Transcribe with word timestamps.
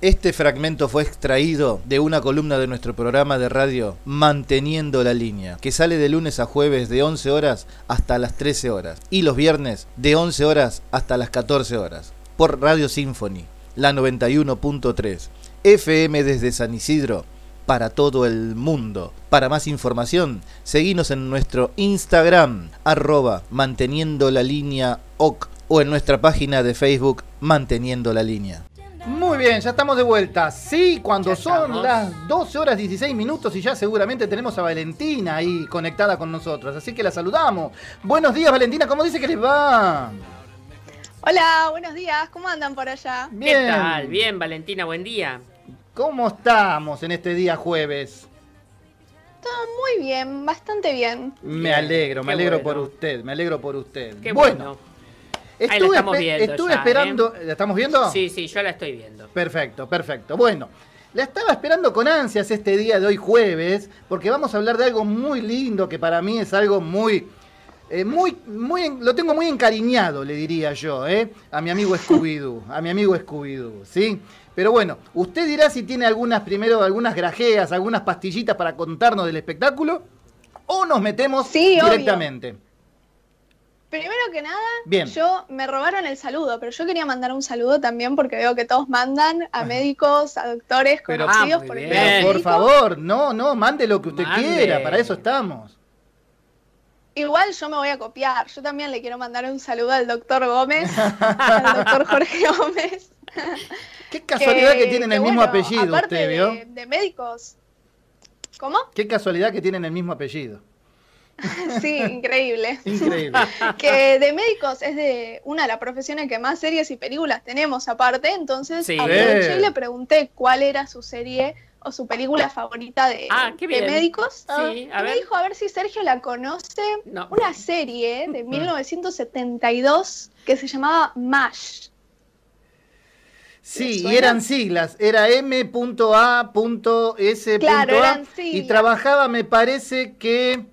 Este 0.00 0.32
fragmento 0.32 0.88
fue 0.88 1.02
extraído 1.02 1.80
de 1.84 1.98
una 1.98 2.20
columna 2.20 2.56
de 2.56 2.68
nuestro 2.68 2.94
programa 2.94 3.36
de 3.36 3.48
radio 3.48 3.96
Manteniendo 4.04 5.02
la 5.02 5.12
línea, 5.12 5.56
que 5.60 5.72
sale 5.72 5.96
de 5.96 6.08
lunes 6.08 6.38
a 6.38 6.46
jueves 6.46 6.88
de 6.88 7.02
11 7.02 7.32
horas 7.32 7.66
hasta 7.88 8.16
las 8.18 8.36
13 8.36 8.70
horas 8.70 9.00
y 9.10 9.22
los 9.22 9.34
viernes 9.34 9.88
de 9.96 10.14
11 10.14 10.44
horas 10.44 10.82
hasta 10.92 11.16
las 11.16 11.30
14 11.30 11.78
horas 11.78 12.12
por 12.36 12.60
Radio 12.60 12.88
Symphony, 12.88 13.44
la 13.74 13.92
91.3, 13.92 15.30
FM 15.64 16.22
desde 16.22 16.52
San 16.52 16.74
Isidro 16.74 17.24
para 17.66 17.90
todo 17.90 18.24
el 18.24 18.54
mundo. 18.54 19.12
Para 19.30 19.48
más 19.48 19.66
información, 19.66 20.42
seguinos 20.62 21.10
en 21.10 21.28
nuestro 21.28 21.72
Instagram, 21.74 22.70
arroba 22.84 23.42
manteniendo 23.50 24.30
la 24.30 24.44
línea 24.44 25.00
OC 25.16 25.48
o 25.66 25.80
en 25.80 25.90
nuestra 25.90 26.20
página 26.20 26.62
de 26.62 26.74
Facebook 26.74 27.24
Manteniendo 27.40 28.12
la 28.12 28.22
línea. 28.22 28.67
Muy 29.08 29.38
bien, 29.38 29.58
ya 29.58 29.70
estamos 29.70 29.96
de 29.96 30.02
vuelta. 30.02 30.50
Sí, 30.50 31.00
cuando 31.02 31.34
son 31.34 31.82
las 31.82 32.28
12 32.28 32.58
horas 32.58 32.76
16 32.76 33.14
minutos 33.14 33.56
y 33.56 33.62
ya 33.62 33.74
seguramente 33.74 34.26
tenemos 34.26 34.58
a 34.58 34.62
Valentina 34.62 35.36
ahí 35.36 35.66
conectada 35.66 36.18
con 36.18 36.30
nosotros. 36.30 36.76
Así 36.76 36.94
que 36.94 37.02
la 37.02 37.10
saludamos. 37.10 37.72
Buenos 38.02 38.34
días, 38.34 38.52
Valentina. 38.52 38.86
¿Cómo 38.86 39.02
dice 39.02 39.18
que 39.18 39.26
les 39.26 39.42
va? 39.42 40.12
Hola, 41.22 41.68
buenos 41.70 41.94
días. 41.94 42.28
¿Cómo 42.28 42.48
andan 42.48 42.74
por 42.74 42.86
allá? 42.86 43.30
Bien. 43.32 43.58
¿Qué 43.58 43.66
tal? 43.70 44.06
Bien, 44.08 44.38
Valentina, 44.38 44.84
buen 44.84 45.02
día. 45.02 45.40
¿Cómo 45.94 46.28
estamos 46.28 47.02
en 47.02 47.12
este 47.12 47.32
día 47.32 47.56
jueves? 47.56 48.28
Todo 49.42 49.52
muy 49.80 50.04
bien, 50.04 50.44
bastante 50.44 50.92
bien. 50.92 51.32
Me 51.42 51.72
alegro, 51.72 52.22
me 52.22 52.34
alegro 52.34 52.62
por 52.62 52.76
usted, 52.76 53.24
me 53.24 53.32
alegro 53.32 53.58
por 53.58 53.74
usted. 53.74 54.20
Qué 54.20 54.32
bueno. 54.32 54.76
Estuve, 55.58 55.88
la 55.88 55.98
estamos 55.98 56.18
viendo 56.18 56.52
estuve 56.52 56.74
esperando. 56.74 57.34
¿eh? 57.34 57.44
¿La 57.44 57.52
estamos 57.52 57.76
viendo? 57.76 58.10
Sí, 58.10 58.28
sí, 58.28 58.46
yo 58.46 58.62
la 58.62 58.70
estoy 58.70 58.92
viendo. 58.92 59.28
Perfecto, 59.28 59.88
perfecto. 59.88 60.36
Bueno, 60.36 60.68
la 61.14 61.24
estaba 61.24 61.52
esperando 61.52 61.92
con 61.92 62.06
ansias 62.06 62.50
este 62.50 62.76
día 62.76 63.00
de 63.00 63.06
hoy 63.06 63.16
jueves, 63.16 63.90
porque 64.08 64.30
vamos 64.30 64.54
a 64.54 64.58
hablar 64.58 64.76
de 64.76 64.84
algo 64.84 65.04
muy 65.04 65.40
lindo 65.40 65.88
que 65.88 65.98
para 65.98 66.22
mí 66.22 66.38
es 66.38 66.54
algo 66.54 66.80
muy. 66.80 67.26
Eh, 67.90 68.04
muy, 68.04 68.36
muy, 68.46 68.98
lo 69.00 69.14
tengo 69.14 69.34
muy 69.34 69.48
encariñado, 69.48 70.22
le 70.22 70.34
diría 70.34 70.74
yo, 70.74 71.08
¿eh? 71.08 71.32
a 71.50 71.62
mi 71.62 71.70
amigo 71.70 71.96
Scooby-Doo, 71.96 72.64
a 72.68 72.82
mi 72.82 72.90
amigo 72.90 73.16
Scooby-Doo, 73.16 73.82
¿sí? 73.86 74.20
Pero 74.54 74.72
bueno, 74.72 74.98
usted 75.14 75.46
dirá 75.46 75.70
si 75.70 75.84
tiene 75.84 76.04
algunas, 76.04 76.42
primero, 76.42 76.82
algunas 76.82 77.14
grajeas, 77.14 77.72
algunas 77.72 78.02
pastillitas 78.02 78.56
para 78.56 78.76
contarnos 78.76 79.24
del 79.24 79.36
espectáculo, 79.36 80.02
o 80.66 80.84
nos 80.84 81.00
metemos 81.00 81.50
directamente. 81.50 82.67
Primero 83.90 84.20
que 84.30 84.42
nada, 84.42 85.06
yo 85.06 85.46
me 85.48 85.66
robaron 85.66 86.04
el 86.04 86.18
saludo, 86.18 86.60
pero 86.60 86.70
yo 86.70 86.84
quería 86.84 87.06
mandar 87.06 87.32
un 87.32 87.42
saludo 87.42 87.80
también 87.80 88.16
porque 88.16 88.36
veo 88.36 88.54
que 88.54 88.66
todos 88.66 88.86
mandan 88.90 89.48
a 89.50 89.64
médicos, 89.64 90.36
a 90.36 90.46
doctores 90.46 91.00
conocidos 91.00 91.64
por 91.64 91.78
el 91.78 92.22
Por 92.22 92.40
favor, 92.42 92.98
no, 92.98 93.32
no, 93.32 93.54
mande 93.54 93.86
lo 93.86 94.02
que 94.02 94.10
usted 94.10 94.24
quiera, 94.34 94.82
para 94.82 94.98
eso 94.98 95.14
estamos. 95.14 95.78
Igual 97.14 97.52
yo 97.52 97.68
me 97.68 97.76
voy 97.76 97.88
a 97.88 97.98
copiar. 97.98 98.46
Yo 98.46 98.62
también 98.62 98.92
le 98.92 99.00
quiero 99.00 99.18
mandar 99.18 99.44
un 99.46 99.58
saludo 99.58 99.90
al 99.90 100.06
doctor 100.06 100.46
Gómez, 100.46 100.96
al 100.98 101.74
doctor 101.74 102.06
Jorge 102.06 102.44
Gómez. 102.56 103.10
Qué 104.10 104.22
casualidad 104.22 104.74
que, 104.74 104.86
tienen 104.86 105.12
el 105.12 105.20
mismo 105.20 105.42
apellido, 105.42 105.96
usted 105.96 106.28
vio. 106.28 106.52
de 106.66 106.86
médicos. 106.86 107.56
¿Cómo? 108.58 108.78
Qué 108.94 109.08
casualidad 109.08 109.52
que 109.52 109.60
tienen 109.60 109.84
el 109.84 109.92
mismo 109.92 110.12
apellido. 110.12 110.60
Sí, 111.80 111.98
increíble. 111.98 112.80
Increíble. 112.84 113.38
que 113.78 114.18
de 114.18 114.32
médicos 114.32 114.82
es 114.82 114.96
de 114.96 115.40
una 115.44 115.62
de 115.62 115.68
las 115.68 115.78
profesiones 115.78 116.28
que 116.28 116.38
más 116.38 116.58
series 116.58 116.90
y 116.90 116.96
películas 116.96 117.44
tenemos 117.44 117.88
aparte, 117.88 118.30
entonces 118.32 118.88
aproveché 118.90 119.56
y 119.56 119.60
le 119.60 119.72
pregunté 119.72 120.30
cuál 120.34 120.62
era 120.62 120.86
su 120.86 121.02
serie 121.02 121.54
o 121.80 121.92
su 121.92 122.06
película 122.06 122.50
favorita 122.50 123.08
de, 123.08 123.28
ah, 123.30 123.52
médicos. 123.60 124.46
Sí, 124.48 124.88
me 125.02 125.14
dijo 125.14 125.36
a 125.36 125.42
ver 125.42 125.54
si 125.54 125.68
Sergio 125.68 126.02
la 126.02 126.20
conoce. 126.20 126.82
Una 127.30 127.54
serie 127.54 128.26
de 128.28 128.42
1972 128.42 130.30
que 130.44 130.56
se 130.56 130.66
llamaba 130.66 131.12
MASH. 131.14 131.90
Sí, 133.62 134.02
y 134.06 134.16
eran 134.16 134.40
siglas, 134.40 134.96
era 134.98 135.28
M.A.S. 135.28 135.68
Claro, 137.58 138.24
y 138.38 138.62
trabajaba, 138.66 139.28
me 139.28 139.44
parece 139.44 140.16
que 140.16 140.64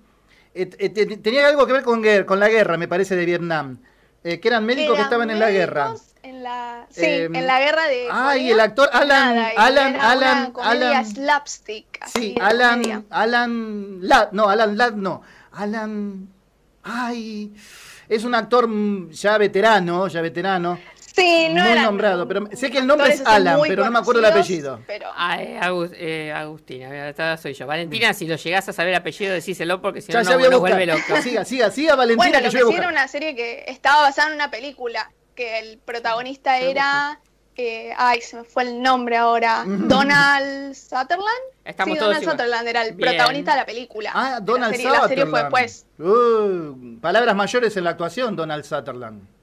tenía 1.21 1.47
algo 1.47 1.67
que 1.67 1.73
ver 1.73 1.83
con, 1.83 2.03
con 2.25 2.39
la 2.39 2.49
guerra, 2.49 2.77
me 2.77 2.87
parece, 2.87 3.15
de 3.15 3.25
Vietnam. 3.25 3.79
Eh, 4.23 4.39
que 4.39 4.47
eran 4.47 4.65
médicos 4.65 4.95
que 4.95 5.03
estaban 5.03 5.29
en 5.29 5.39
la 5.39 5.51
guerra. 5.51 5.93
En 6.23 6.41
la, 6.41 6.87
sí, 6.89 7.05
en 7.05 7.45
la 7.45 7.59
guerra 7.59 7.85
de. 7.85 8.07
Ay, 8.11 8.49
el 8.49 8.59
actor 8.59 8.89
Alan. 8.91 9.37
Alan, 9.55 9.95
Alan, 9.99 10.53
Alan. 10.59 11.05
slapstick. 11.05 12.03
sí, 12.07 12.35
Alan. 12.41 13.05
Alan. 13.11 13.99
no, 14.31 14.49
Alan 14.49 14.77
Ladd 14.77 14.95
no. 14.95 15.21
Alan. 15.51 16.27
Ay. 16.81 17.53
Es 18.09 18.23
un 18.23 18.33
actor 18.33 18.67
ya 19.11 19.37
veterano, 19.37 20.07
ya 20.07 20.21
veterano. 20.21 20.79
Sí, 21.15 21.47
no 21.49 21.63
Muy 21.63 21.79
nombrado, 21.79 22.27
pero 22.27 22.45
sé 22.53 22.69
que 22.69 22.79
el 22.79 22.87
nombre 22.87 23.13
es 23.13 23.25
Alan, 23.25 23.59
pero 23.65 23.85
no 23.85 23.91
me 23.91 23.99
acuerdo 23.99 24.19
el 24.19 24.25
apellido. 24.25 24.81
Pero... 24.85 25.07
Ah, 25.15 25.41
eh, 25.41 26.31
Agustina, 26.33 27.37
soy 27.37 27.53
yo. 27.53 27.65
Valentina, 27.65 28.13
si 28.13 28.27
lo 28.27 28.35
llegás 28.35 28.67
a 28.67 28.73
saber 28.73 28.89
el 28.89 28.99
apellido, 28.99 29.33
decíselo 29.33 29.81
porque 29.81 30.01
si 30.01 30.11
no, 30.11 30.23
no 30.23 30.49
nos 30.49 30.59
vuelve 30.59 30.85
loco. 30.85 31.01
Siga, 31.21 31.45
siga, 31.45 31.71
siga, 31.71 31.95
Valentina, 31.95 32.29
bueno, 32.31 32.49
que 32.49 32.57
yo 32.57 32.65
voy 32.65 32.75
a 32.75 32.77
era 32.79 32.89
una 32.89 33.07
serie 33.07 33.35
que 33.35 33.63
estaba 33.67 34.01
basada 34.01 34.29
en 34.29 34.35
una 34.35 34.51
película, 34.51 35.09
que 35.35 35.59
el 35.59 35.77
protagonista 35.77 36.59
era... 36.59 37.19
Eh, 37.57 37.93
ay, 37.95 38.19
se 38.19 38.35
me 38.35 38.43
fue 38.43 38.63
el 38.63 38.81
nombre 38.81 39.15
ahora. 39.15 39.63
Donald 39.65 40.75
Sutherland. 40.75 41.29
Estamos 41.63 41.97
sí, 41.97 42.03
Donald 42.03 42.29
Sutherland 42.29 42.67
era 42.67 42.81
el 42.81 42.97
protagonista 42.97 43.51
de 43.51 43.57
la 43.57 43.65
película. 43.65 44.11
Ah, 44.13 44.39
Donald 44.41 44.73
la 44.73 44.77
Sutherland. 44.77 45.01
La 45.01 45.07
serie 45.07 45.25
fue 45.25 45.41
después. 45.41 45.85
Uh, 45.97 46.99
palabras 46.99 47.33
mayores 47.33 47.77
en 47.77 47.85
la 47.85 47.91
actuación, 47.91 48.35
Donald 48.35 48.65
Sutherland. 48.65 49.34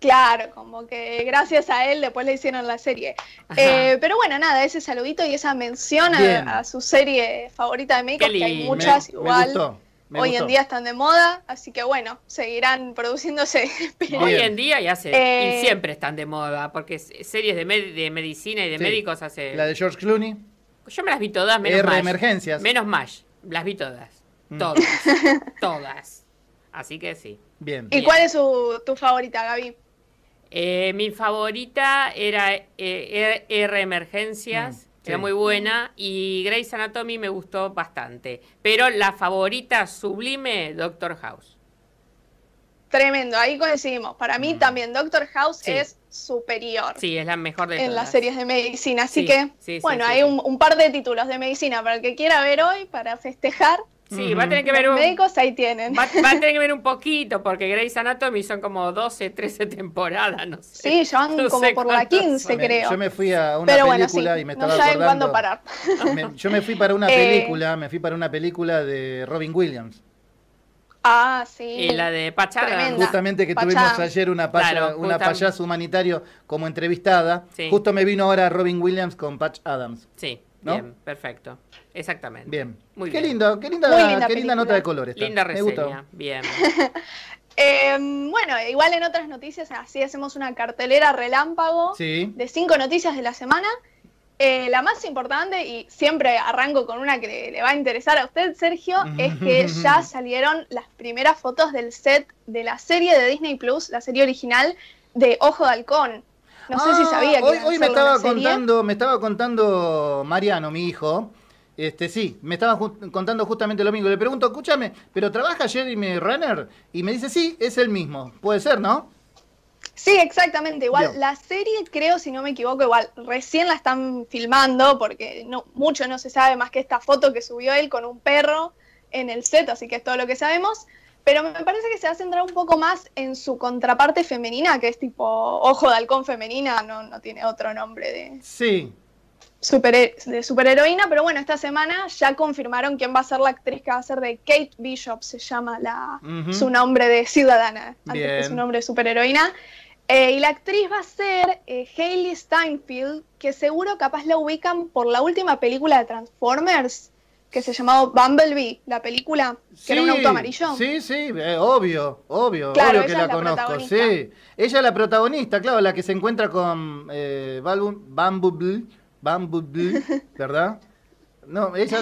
Claro, 0.00 0.50
como 0.54 0.86
que 0.86 1.24
gracias 1.24 1.70
a 1.70 1.90
él 1.90 2.00
después 2.00 2.24
le 2.24 2.34
hicieron 2.34 2.66
la 2.66 2.78
serie. 2.78 3.16
Eh, 3.56 3.98
pero 4.00 4.16
bueno, 4.16 4.38
nada, 4.38 4.64
ese 4.64 4.80
saludito 4.80 5.24
y 5.26 5.34
esa 5.34 5.54
mención 5.54 6.14
a, 6.14 6.62
su 6.64 6.80
serie 6.80 7.50
favorita 7.50 7.96
de 7.96 8.02
México, 8.04 8.26
que 8.30 8.44
hay 8.44 8.64
muchas 8.64 9.08
igual. 9.08 9.76
hoy 10.14 10.36
en 10.36 10.46
día 10.46 10.60
están 10.60 10.84
de 10.84 10.92
moda, 10.92 11.42
así 11.48 11.72
que 11.72 11.82
bueno, 11.82 12.18
seguirán 12.26 12.94
produciéndose. 12.94 13.68
Hoy 14.20 14.34
en 14.34 14.54
día 14.54 14.80
y 14.80 14.86
hace, 14.86 15.10
y 15.10 15.14
eh, 15.14 15.60
siempre 15.62 15.92
están 15.92 16.14
de 16.14 16.26
moda, 16.26 16.70
porque 16.70 16.98
series 16.98 17.56
de, 17.56 17.64
de 17.64 18.10
medicina 18.10 18.64
y 18.64 18.70
de 18.70 18.78
médicos 18.78 19.22
hace. 19.22 19.54
La 19.56 19.66
de 19.66 19.74
George 19.74 19.98
Clooney. 19.98 20.36
Yo 20.86 21.02
me 21.02 21.10
las 21.10 21.20
vi 21.20 21.28
todas, 21.28 21.60
menos 21.60 21.80
R 21.80 21.98
emergencias. 21.98 22.62
Menos 22.62 22.86
más, 22.86 23.24
las 23.42 23.64
vi 23.64 23.74
todas. 23.74 24.10
Mm. 24.48 24.58
Todas. 24.58 24.84
todas. 25.60 26.24
Así 26.72 26.98
que 26.98 27.14
sí. 27.16 27.40
Bien. 27.58 27.88
¿Y 27.90 28.04
cuál 28.04 28.22
es 28.22 28.32
tu 28.32 28.96
favorita, 28.96 29.44
Gaby? 29.44 29.76
Eh, 30.50 30.92
mi 30.94 31.10
favorita 31.10 32.10
era 32.14 32.54
eh, 32.54 33.44
R 33.48 33.80
Emergencias, 33.80 34.86
mm, 34.86 35.08
era 35.08 35.18
muy 35.18 35.32
buena, 35.32 35.92
y 35.96 36.42
Grey's 36.44 36.72
Anatomy 36.72 37.18
me 37.18 37.28
gustó 37.28 37.70
bastante. 37.70 38.40
Pero 38.62 38.90
la 38.90 39.12
favorita 39.12 39.86
sublime, 39.86 40.74
Doctor 40.74 41.16
House. 41.16 41.56
Tremendo, 42.90 43.36
ahí 43.36 43.58
coincidimos. 43.58 44.16
Para 44.16 44.38
mí 44.38 44.54
mm. 44.54 44.58
también 44.58 44.92
Doctor 44.92 45.26
House 45.26 45.66
es 45.66 45.98
superior. 46.08 46.94
Sí, 46.96 47.18
es 47.18 47.26
la 47.26 47.36
mejor 47.36 47.68
de 47.68 47.84
En 47.84 47.94
las 47.94 48.10
series 48.10 48.36
de 48.36 48.44
medicina. 48.44 49.04
Así 49.04 49.26
que, 49.26 49.50
bueno, 49.82 50.04
hay 50.06 50.22
un, 50.22 50.40
un, 50.42 50.58
par 50.58 50.76
de 50.76 50.88
títulos 50.90 51.28
de 51.28 51.38
medicina 51.38 51.82
para 51.82 51.96
el 51.96 52.02
que 52.02 52.14
quiera 52.14 52.42
ver 52.42 52.62
hoy, 52.62 52.86
para 52.86 53.16
festejar. 53.18 53.80
Sí, 54.10 54.32
va 54.32 54.44
a 54.44 54.48
tener 54.48 54.64
que 54.64 54.72
ver 54.72 54.88
un... 54.88 54.94
médicos 54.94 55.36
ahí 55.36 55.52
tienen. 55.52 55.92
Va, 55.94 56.04
a 56.04 56.08
tener 56.08 56.52
que 56.52 56.58
ver 56.58 56.72
un 56.72 56.82
poquito, 56.82 57.42
porque 57.42 57.68
Grey's 57.68 57.96
Anatomy 57.96 58.42
son 58.42 58.60
como 58.60 58.90
12, 58.92 59.30
13 59.30 59.66
temporadas, 59.66 60.48
no 60.48 60.62
sé. 60.62 60.90
Sí, 60.90 61.04
ya 61.04 61.18
van 61.18 61.48
como 61.48 61.74
por 61.74 61.86
la 61.86 62.06
15, 62.06 62.56
creo. 62.56 62.90
Yo 62.90 62.96
me 62.96 63.10
fui 63.10 63.34
a 63.34 63.58
una 63.58 63.84
película 63.84 64.38
y 64.38 64.44
me 64.44 64.54
estaba 64.54 64.76
no 64.76 64.82
saben 64.82 64.98
cuándo 64.98 65.30
parar. 65.30 65.60
yo 66.36 66.50
me 66.50 66.62
fui 66.62 66.74
para 66.74 66.94
una 66.94 67.06
eh, 67.10 67.16
película, 67.16 67.76
me 67.76 67.88
fui 67.88 67.98
para 67.98 68.14
una 68.14 68.30
película 68.30 68.82
de 68.82 69.26
Robin 69.26 69.52
Williams. 69.54 70.02
Ah, 71.02 71.44
sí. 71.46 71.64
Y 71.64 71.90
la 71.92 72.10
de 72.10 72.32
Patch 72.32 72.56
Justamente 72.96 73.46
que 73.46 73.54
tuvimos 73.54 73.98
ayer 73.98 74.28
una, 74.30 74.50
paya, 74.50 74.96
una 74.96 75.18
payaso 75.18 75.64
humanitario 75.64 76.22
como 76.46 76.66
entrevistada. 76.66 77.44
Justo 77.70 77.92
me 77.92 78.04
vino 78.04 78.24
ahora 78.24 78.48
Robin 78.48 78.80
Williams 78.80 79.16
con 79.16 79.38
Patch 79.38 79.60
Adams. 79.64 80.08
Sí, 80.16 80.42
bien, 80.62 80.94
perfecto. 81.04 81.58
Exactamente. 81.94 82.50
Bien. 82.50 82.76
Muy 82.96 83.10
qué 83.10 83.20
lindo, 83.20 83.58
qué 83.60 83.70
linda, 83.70 84.26
qué 84.26 84.34
linda 84.34 84.54
nota 84.54 84.74
de 84.74 84.82
colores. 84.82 85.16
Linda 85.16 85.44
reseña. 85.44 86.04
Bien. 86.12 86.42
Em, 87.60 88.30
bueno, 88.30 88.54
igual 88.68 88.94
en 88.94 89.02
otras 89.02 89.26
noticias, 89.26 89.72
así 89.72 90.00
hacemos 90.00 90.36
una 90.36 90.54
cartelera 90.54 91.12
relámpago 91.12 91.92
de 91.98 92.48
cinco 92.48 92.78
noticias 92.78 93.16
de 93.16 93.22
la 93.22 93.34
semana. 93.34 93.66
Eh, 94.38 94.68
la 94.70 94.82
más 94.82 95.04
importante, 95.04 95.66
y 95.66 95.84
siempre 95.90 96.38
arranco 96.38 96.86
con 96.86 97.00
una 97.00 97.18
que 97.18 97.50
le, 97.50 97.60
va 97.60 97.70
a 97.70 97.74
interesar 97.74 98.16
a 98.18 98.26
usted, 98.26 98.54
Sergio, 98.54 98.98
es 99.18 99.34
que 99.38 99.66
ya 99.82 100.04
salieron 100.04 100.68
las 100.68 100.84
primeras 100.96 101.40
fotos 101.40 101.72
del 101.72 101.90
set 101.90 102.32
de 102.46 102.62
la 102.62 102.78
serie 102.78 103.18
de 103.18 103.28
Disney 103.28 103.56
Plus, 103.56 103.88
la 103.88 104.00
serie 104.00 104.22
original 104.22 104.76
de 105.14 105.36
Ojo 105.40 105.64
de 105.64 105.72
Halcón. 105.72 106.22
No 106.68 106.78
sé 106.78 106.94
si 106.96 107.02
ah, 107.02 107.10
sabía 107.10 107.38
que 107.38 107.44
hoy, 107.44 107.58
hoy 107.64 107.78
me 107.78 107.86
estaba 107.86 108.20
contando, 108.20 108.82
me 108.82 108.92
estaba 108.92 109.20
contando 109.20 110.22
Mariano, 110.26 110.70
mi 110.70 110.86
hijo. 110.86 111.30
Este, 111.78 112.08
sí, 112.08 112.38
me 112.42 112.56
estaba 112.56 112.76
contando 112.76 113.46
justamente 113.46 113.84
lo 113.84 113.92
mismo. 113.92 114.08
Le 114.08 114.18
pregunto, 114.18 114.46
escúchame, 114.46 114.92
¿pero 115.12 115.30
trabaja 115.30 115.68
Jeremy 115.68 116.18
Renner? 116.18 116.68
Y 116.92 117.04
me 117.04 117.12
dice, 117.12 117.30
sí, 117.30 117.56
es 117.60 117.78
el 117.78 117.88
mismo. 117.88 118.32
Puede 118.40 118.58
ser, 118.58 118.80
¿no? 118.80 119.10
Sí, 119.94 120.16
exactamente. 120.16 120.86
Igual 120.86 121.18
la 121.20 121.36
serie, 121.36 121.84
creo, 121.90 122.18
si 122.18 122.32
no 122.32 122.42
me 122.42 122.50
equivoco, 122.50 122.82
igual 122.82 123.10
recién 123.16 123.68
la 123.68 123.74
están 123.74 124.26
filmando 124.28 124.98
porque 124.98 125.44
no, 125.46 125.66
mucho 125.74 126.08
no 126.08 126.18
se 126.18 126.30
sabe 126.30 126.56
más 126.56 126.70
que 126.70 126.80
esta 126.80 126.98
foto 126.98 127.32
que 127.32 127.42
subió 127.42 127.72
él 127.74 127.88
con 127.88 128.04
un 128.04 128.18
perro 128.18 128.72
en 129.12 129.30
el 129.30 129.44
set, 129.44 129.68
así 129.68 129.86
que 129.86 129.96
es 129.96 130.04
todo 130.04 130.16
lo 130.16 130.26
que 130.26 130.34
sabemos. 130.34 130.86
Pero 131.28 131.42
me 131.42 131.62
parece 131.62 131.90
que 131.90 131.98
se 131.98 132.06
va 132.06 132.14
a 132.14 132.16
centrar 132.16 132.42
un 132.42 132.54
poco 132.54 132.78
más 132.78 133.10
en 133.14 133.36
su 133.36 133.58
contraparte 133.58 134.24
femenina, 134.24 134.80
que 134.80 134.88
es 134.88 134.98
tipo 134.98 135.26
ojo 135.26 135.90
de 135.90 135.96
halcón 135.96 136.24
femenina, 136.24 136.80
no, 136.80 137.02
no 137.02 137.20
tiene 137.20 137.44
otro 137.44 137.74
nombre 137.74 138.10
de. 138.10 138.38
Sí. 138.42 138.90
Super, 139.60 140.14
de 140.24 140.42
superheroína, 140.42 141.06
pero 141.10 141.22
bueno, 141.22 141.38
esta 141.38 141.58
semana 141.58 142.06
ya 142.06 142.34
confirmaron 142.34 142.96
quién 142.96 143.14
va 143.14 143.20
a 143.20 143.24
ser 143.24 143.40
la 143.40 143.50
actriz 143.50 143.82
que 143.82 143.90
va 143.90 143.98
a 143.98 144.02
ser 144.02 144.20
de 144.20 144.38
Kate 144.38 144.70
Bishop, 144.78 145.22
se 145.22 145.38
llama 145.38 145.78
la, 145.80 146.18
su 146.50 146.70
nombre 146.70 147.08
de 147.08 147.26
ciudadana, 147.26 147.94
antes 148.06 148.42
que 148.42 148.44
su 148.44 148.54
nombre 148.54 148.78
de 148.78 148.82
superheroína. 148.82 149.52
Eh, 150.06 150.30
y 150.30 150.40
la 150.40 150.48
actriz 150.48 150.90
va 150.90 151.00
a 151.00 151.02
ser 151.02 151.60
eh, 151.66 151.86
Hailey 151.94 152.34
Steinfeld, 152.34 153.22
que 153.38 153.52
seguro 153.52 153.98
capaz 153.98 154.24
la 154.24 154.38
ubican 154.38 154.88
por 154.88 155.06
la 155.06 155.20
última 155.20 155.60
película 155.60 155.98
de 155.98 156.06
Transformers, 156.06 157.10
que 157.50 157.62
se 157.62 157.72
llamó 157.72 158.12
Bumblebee, 158.12 158.82
la 158.86 159.00
película, 159.00 159.56
que 159.86 159.92
era 159.92 160.02
un 160.02 160.10
auto 160.10 160.28
amarillo. 160.28 160.74
Sí, 160.76 161.00
sí, 161.00 161.30
eh, 161.34 161.56
obvio, 161.58 162.24
obvio, 162.28 162.72
obvio 162.72 163.06
que 163.06 163.12
la, 163.12 163.28
conozco, 163.28 163.80
sí. 163.80 164.30
Ella 164.56 164.78
es 164.78 164.82
la 164.82 164.92
protagonista, 164.92 165.60
claro, 165.60 165.80
la 165.80 165.94
que 165.94 166.02
se 166.02 166.12
encuentra 166.12 166.50
con 166.50 167.06
Bumblebee, 167.06 168.84
Bumblebee, 169.22 170.02
¿verdad? 170.38 170.80
No, 171.48 171.74
ella 171.74 171.98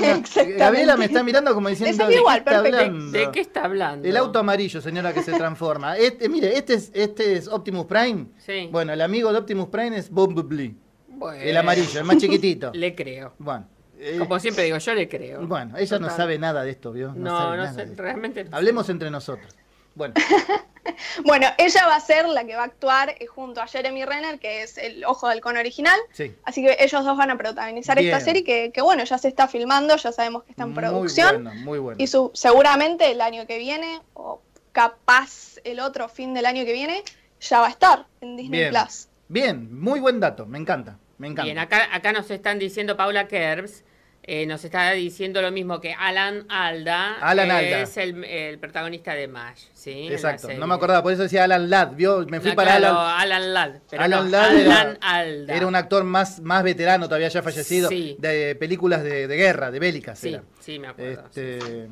Gabriela 0.59 0.97
me 0.97 1.05
está 1.05 1.23
mirando 1.23 1.55
como 1.55 1.69
diciendo 1.69 2.09
¿de, 2.09 2.15
qué 2.15 2.37
está 2.37 2.59
hablando? 2.59 3.11
¿De 3.13 3.31
qué 3.31 3.41
está 3.41 3.65
hablando? 3.65 4.09
El 4.09 4.17
auto 4.17 4.41
amarillo, 4.41 4.81
señora, 4.81 5.15
que 5.15 5.23
se 5.23 5.33
transforma. 5.33 5.97
Este, 6.07 6.29
mire, 6.29 6.59
este 6.59 6.75
es, 6.75 6.91
este 6.95 7.35
es 7.35 7.49
Optimus 7.49 7.87
Prime. 7.87 8.27
Sí. 8.39 8.69
Bueno, 8.73 8.93
el 8.93 9.01
amigo 9.01 9.33
de 9.33 9.39
Optimus 9.39 9.69
Prime 9.69 9.97
es 9.97 10.11
Bumblebee. 10.11 10.75
Bueno. 11.09 11.41
El 11.41 11.57
amarillo, 11.57 12.01
el 12.01 12.05
más 12.05 12.19
chiquitito. 12.19 12.71
Le 12.75 12.95
creo. 12.95 13.35
Bueno. 13.39 13.69
Eh, 13.99 14.17
como 14.19 14.39
siempre 14.39 14.65
digo, 14.65 14.79
yo 14.79 14.95
le 14.95 15.09
creo. 15.09 15.47
Bueno, 15.47 15.77
ella 15.77 15.99
no 15.99 16.11
sabe 16.11 16.39
nada 16.39 16.63
de 16.63 16.71
esto, 16.71 16.93
¿vio? 16.93 17.13
No, 17.15 17.57
no, 17.57 17.75
sé, 17.75 17.87
realmente. 17.97 18.47
Hablemos 18.51 18.89
entre 18.89 19.11
nosotros. 19.11 19.55
Bueno. 19.95 20.15
bueno, 21.25 21.47
ella 21.57 21.87
va 21.87 21.97
a 21.97 22.01
ser 22.01 22.29
la 22.29 22.45
que 22.45 22.55
va 22.55 22.63
a 22.63 22.67
actuar 22.67 23.11
eh, 23.19 23.27
junto 23.27 23.63
a 23.63 23.67
Jeremy 23.67 24.05
Renner, 24.05 24.39
que 24.39 24.63
es 24.63 24.77
el 24.77 25.05
ojo 25.05 25.29
del 25.29 25.41
con 25.41 25.57
original. 25.57 25.99
Así 26.45 26.63
que 26.63 26.77
ellos 26.79 27.05
dos 27.05 27.17
van 27.17 27.31
a 27.31 27.39
protagonizar 27.39 27.99
esta 27.99 28.21
serie 28.21 28.45
que, 28.45 28.83
bueno, 28.83 29.05
ya 29.05 29.19
se 29.19 29.29
está 29.29 29.49
filmando, 29.49 29.97
ya 29.97 30.13
sabemos 30.13 30.45
que 30.45 30.53
está 30.53 30.65
en 30.65 30.75
producción. 30.75 31.45
Muy 31.45 31.57
muy 31.57 31.79
bueno. 31.79 31.97
Y 32.01 32.07
su, 32.07 32.31
seguramente 32.35 33.11
el 33.11 33.21
año 33.21 33.47
que 33.47 33.59
viene, 33.59 34.01
o 34.15 34.43
capaz 34.73 35.57
el 35.65 35.81
otro 35.81 36.09
fin 36.09 36.35
del 36.35 36.45
año 36.45 36.65
que 36.65 36.73
viene, 36.75 37.03
ya 37.41 37.61
va 37.61 37.69
a 37.69 37.71
estar 37.71 38.07
en 38.21 38.37
Disney 38.37 38.69
Plus. 38.71 39.09
Bien, 39.29 39.81
muy 39.81 40.01
buen 40.01 40.21
dato, 40.21 40.47
me 40.47 40.59
encanta. 40.59 40.99
Me 41.19 41.29
encanta. 41.29 41.45
Bien, 41.45 41.59
acá, 41.59 41.89
acá 41.95 42.13
nos 42.13 42.31
están 42.31 42.59
diciendo 42.59 42.97
Paula 42.97 43.29
Kerbs 43.29 43.85
eh, 44.29 44.45
nos 44.45 44.65
está 44.65 44.91
diciendo 44.91 45.41
lo 45.41 45.53
mismo 45.53 45.81
que 45.81 45.95
Alan 45.95 46.47
Alda, 46.49 47.15
Alan 47.21 47.49
es 47.49 47.97
el, 47.97 48.59
protagonista 48.59 49.15
de 49.15 49.29
MASH. 49.29 49.67
¿sí? 49.73 50.09
Exacto, 50.11 50.49
no 50.53 50.67
me 50.67 50.75
acordaba, 50.75 51.01
por 51.01 51.13
eso 51.13 51.23
decía 51.23 51.45
Alan 51.45 51.71
Ladd, 51.71 51.95
¿vio? 51.95 52.27
Me 52.27 52.41
fui 52.41 52.51
para 52.51 52.75
Alan, 52.75 52.97
Alan 52.97 53.55
Ladd. 53.55 53.77
Alan, 53.97 54.31
Ladd 54.33 54.57
era, 54.57 54.99
Alda. 55.01 55.55
era, 55.55 55.67
un 55.69 55.77
actor 55.77 56.03
más, 56.03 56.41
más 56.41 56.65
veterano, 56.65 57.07
todavía 57.07 57.29
ya 57.29 57.41
fallecido, 57.41 57.89
de 57.89 58.57
películas 58.59 59.05
de, 59.05 59.29
guerra, 59.29 59.71
de 59.71 59.79
bélicas. 59.79 60.19
Sí, 60.19 60.37
sí, 60.59 60.81
me 60.81 60.89
acuerdo. 60.89 61.23
Este, 61.27 61.87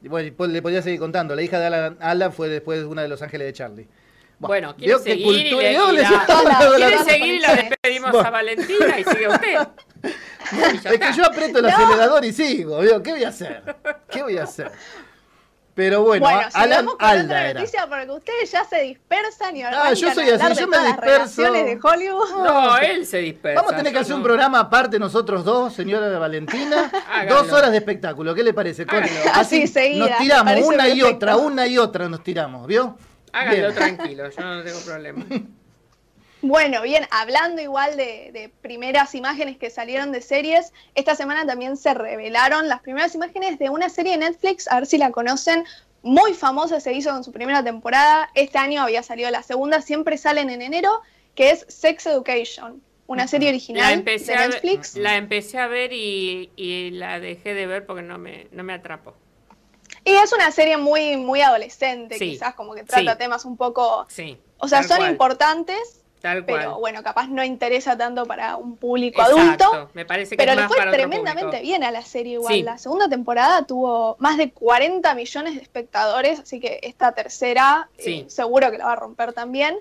bueno, 0.00 0.46
le 0.46 0.62
podía 0.62 0.80
seguir 0.80 0.98
contando, 0.98 1.36
la 1.36 1.42
hija 1.42 1.60
de 1.60 1.66
Alan 1.66 1.98
Alda 2.00 2.30
fue 2.30 2.48
después 2.48 2.84
una 2.84 3.02
de 3.02 3.08
Los 3.08 3.20
Ángeles 3.20 3.48
de 3.48 3.52
Charlie. 3.52 3.88
Bueno, 4.38 4.76
¿quiere 4.76 4.98
seguir, 4.98 5.46
y 5.46 5.50
le, 5.50 5.76
¿quiere 6.76 6.98
seguir 7.04 7.34
y 7.34 7.38
la 7.40 7.54
despedimos 7.54 8.14
a 8.14 8.30
Valentina 8.30 8.98
y 8.98 9.04
sigue 9.04 9.28
usted? 9.28 9.68
es 10.84 10.98
que 11.00 11.12
yo 11.16 11.26
aprieto 11.26 11.58
el 11.58 11.66
acelerador 11.66 12.24
y 12.24 12.32
sigo, 12.32 12.80
¿qué 13.02 13.12
voy 13.12 13.24
a 13.24 13.28
hacer? 13.28 13.76
¿Qué 14.10 14.22
voy 14.22 14.38
a 14.38 14.44
hacer? 14.44 14.70
Pero 15.76 16.02
bueno, 16.02 16.24
bueno 16.24 16.48
Alan 16.54 16.86
Alda 16.98 17.50
era. 17.50 17.60
Noticia 17.60 17.86
porque 17.86 18.10
ustedes 18.10 18.50
ya 18.50 18.64
se 18.64 18.80
dispersan 18.80 19.54
y 19.56 19.62
ahora 19.62 19.82
Ah, 19.84 19.92
yo 19.92 20.10
soy 20.14 20.30
así, 20.30 20.58
yo 20.58 20.68
me 20.68 20.78
disperso. 20.78 21.42
de 21.42 21.78
Hollywood. 21.82 22.30
No, 22.30 22.78
él 22.78 23.04
se 23.04 23.18
dispersa. 23.18 23.60
Vamos 23.60 23.74
a 23.74 23.76
tener 23.76 23.92
que 23.92 23.98
hacer 23.98 24.14
un 24.14 24.22
programa 24.22 24.60
aparte 24.60 24.98
nosotros 24.98 25.44
dos, 25.44 25.74
señora 25.74 26.18
Valentina. 26.18 26.90
dos 27.28 27.52
horas 27.52 27.72
de 27.72 27.76
espectáculo, 27.76 28.34
¿qué 28.34 28.42
le 28.42 28.54
parece? 28.54 28.86
así 29.34 29.66
seguida, 29.66 30.08
nos 30.08 30.18
tiramos 30.18 30.60
una 30.62 30.88
y 30.88 31.02
otra, 31.02 31.36
una 31.36 31.66
y 31.66 31.76
otra 31.76 32.08
nos 32.08 32.22
tiramos, 32.22 32.66
¿vio? 32.66 32.96
Háganlo 33.36 33.74
tranquilo, 33.74 34.30
yo 34.30 34.42
no 34.42 34.62
tengo 34.62 34.80
problema. 34.80 35.24
Bueno, 36.42 36.82
bien, 36.82 37.04
hablando 37.10 37.62
igual 37.62 37.96
de, 37.96 38.52
primeras 38.60 39.14
imágenes 39.14 39.56
que 39.56 39.70
salieron 39.70 40.12
de 40.12 40.20
series, 40.20 40.72
esta 40.94 41.16
semana 41.16 41.46
también 41.46 41.76
se 41.76 41.92
revelaron 41.94 42.68
las 42.68 42.82
primeras 42.82 43.14
imágenes 43.14 43.58
de 43.58 43.70
una 43.70 43.88
serie 43.88 44.12
de 44.12 44.18
Netflix, 44.18 44.68
a 44.68 44.76
ver 44.76 44.86
si 44.86 44.98
la 44.98 45.10
conocen, 45.10 45.64
muy 46.02 46.34
famosa, 46.34 46.78
se 46.78 46.92
hizo 46.92 47.16
en 47.16 47.24
su 47.24 47.32
primera 47.32 47.64
temporada, 47.64 48.30
este 48.34 48.58
año 48.58 48.82
había 48.82 49.02
salido 49.02 49.30
la 49.30 49.42
segunda, 49.42 49.80
siempre 49.80 50.18
salen 50.18 50.50
en 50.50 50.62
enero, 50.62 51.00
que 51.34 51.50
es 51.50 51.64
Sex 51.68 52.06
Education, 52.06 52.82
una 53.06 53.26
serie 53.26 53.48
original 53.48 54.04
de 54.04 54.18
Netflix. 54.18 54.94
la 54.94 55.16
empecé 55.16 55.58
a 55.58 55.66
ver 55.66 55.92
y, 55.92 56.90
la 56.92 57.18
dejé 57.18 57.54
de 57.54 57.66
ver 57.66 57.86
porque 57.86 58.02
no 58.02 58.18
me, 58.18 58.46
no 58.52 58.62
me 58.62 58.74
atrapó. 58.74 59.16
Y 60.06 60.14
es 60.14 60.32
una 60.32 60.52
serie 60.52 60.76
muy, 60.76 61.16
muy 61.16 61.40
adolescente, 61.40 62.16
quizás 62.16 62.54
como 62.54 62.74
que 62.74 62.84
trata 62.84 63.18
temas 63.18 63.44
un 63.44 63.56
poco... 63.56 64.06
Sí, 64.08 64.40
o 64.58 64.68
sea, 64.68 64.84
son 64.84 65.04
importantes, 65.04 66.04
pero 66.46 66.78
bueno, 66.78 67.02
capaz 67.02 67.28
no 67.28 67.44
interesa 67.44 67.96
tanto 67.96 68.26
para 68.26 68.56
un 68.56 68.76
público 68.76 69.22
adulto. 69.22 69.90
Me 69.94 70.04
parece 70.04 70.36
pero 70.36 70.54
le 70.54 70.68
fue 70.68 70.78
tremendamente 70.90 71.60
bien 71.60 71.84
a 71.84 71.90
la 71.90 72.02
serie 72.02 72.34
igual. 72.34 72.64
La 72.64 72.78
segunda 72.78 73.08
temporada 73.08 73.64
tuvo 73.66 74.16
más 74.18 74.36
de 74.36 74.50
40 74.50 75.14
millones 75.14 75.54
de 75.54 75.60
espectadores, 75.60 76.40
así 76.40 76.60
que 76.60 76.80
esta 76.82 77.12
tercera 77.12 77.88
eh, 77.98 78.24
seguro 78.28 78.70
que 78.70 78.78
la 78.78 78.86
va 78.86 78.92
a 78.92 78.96
romper 78.96 79.32
también. 79.32 79.76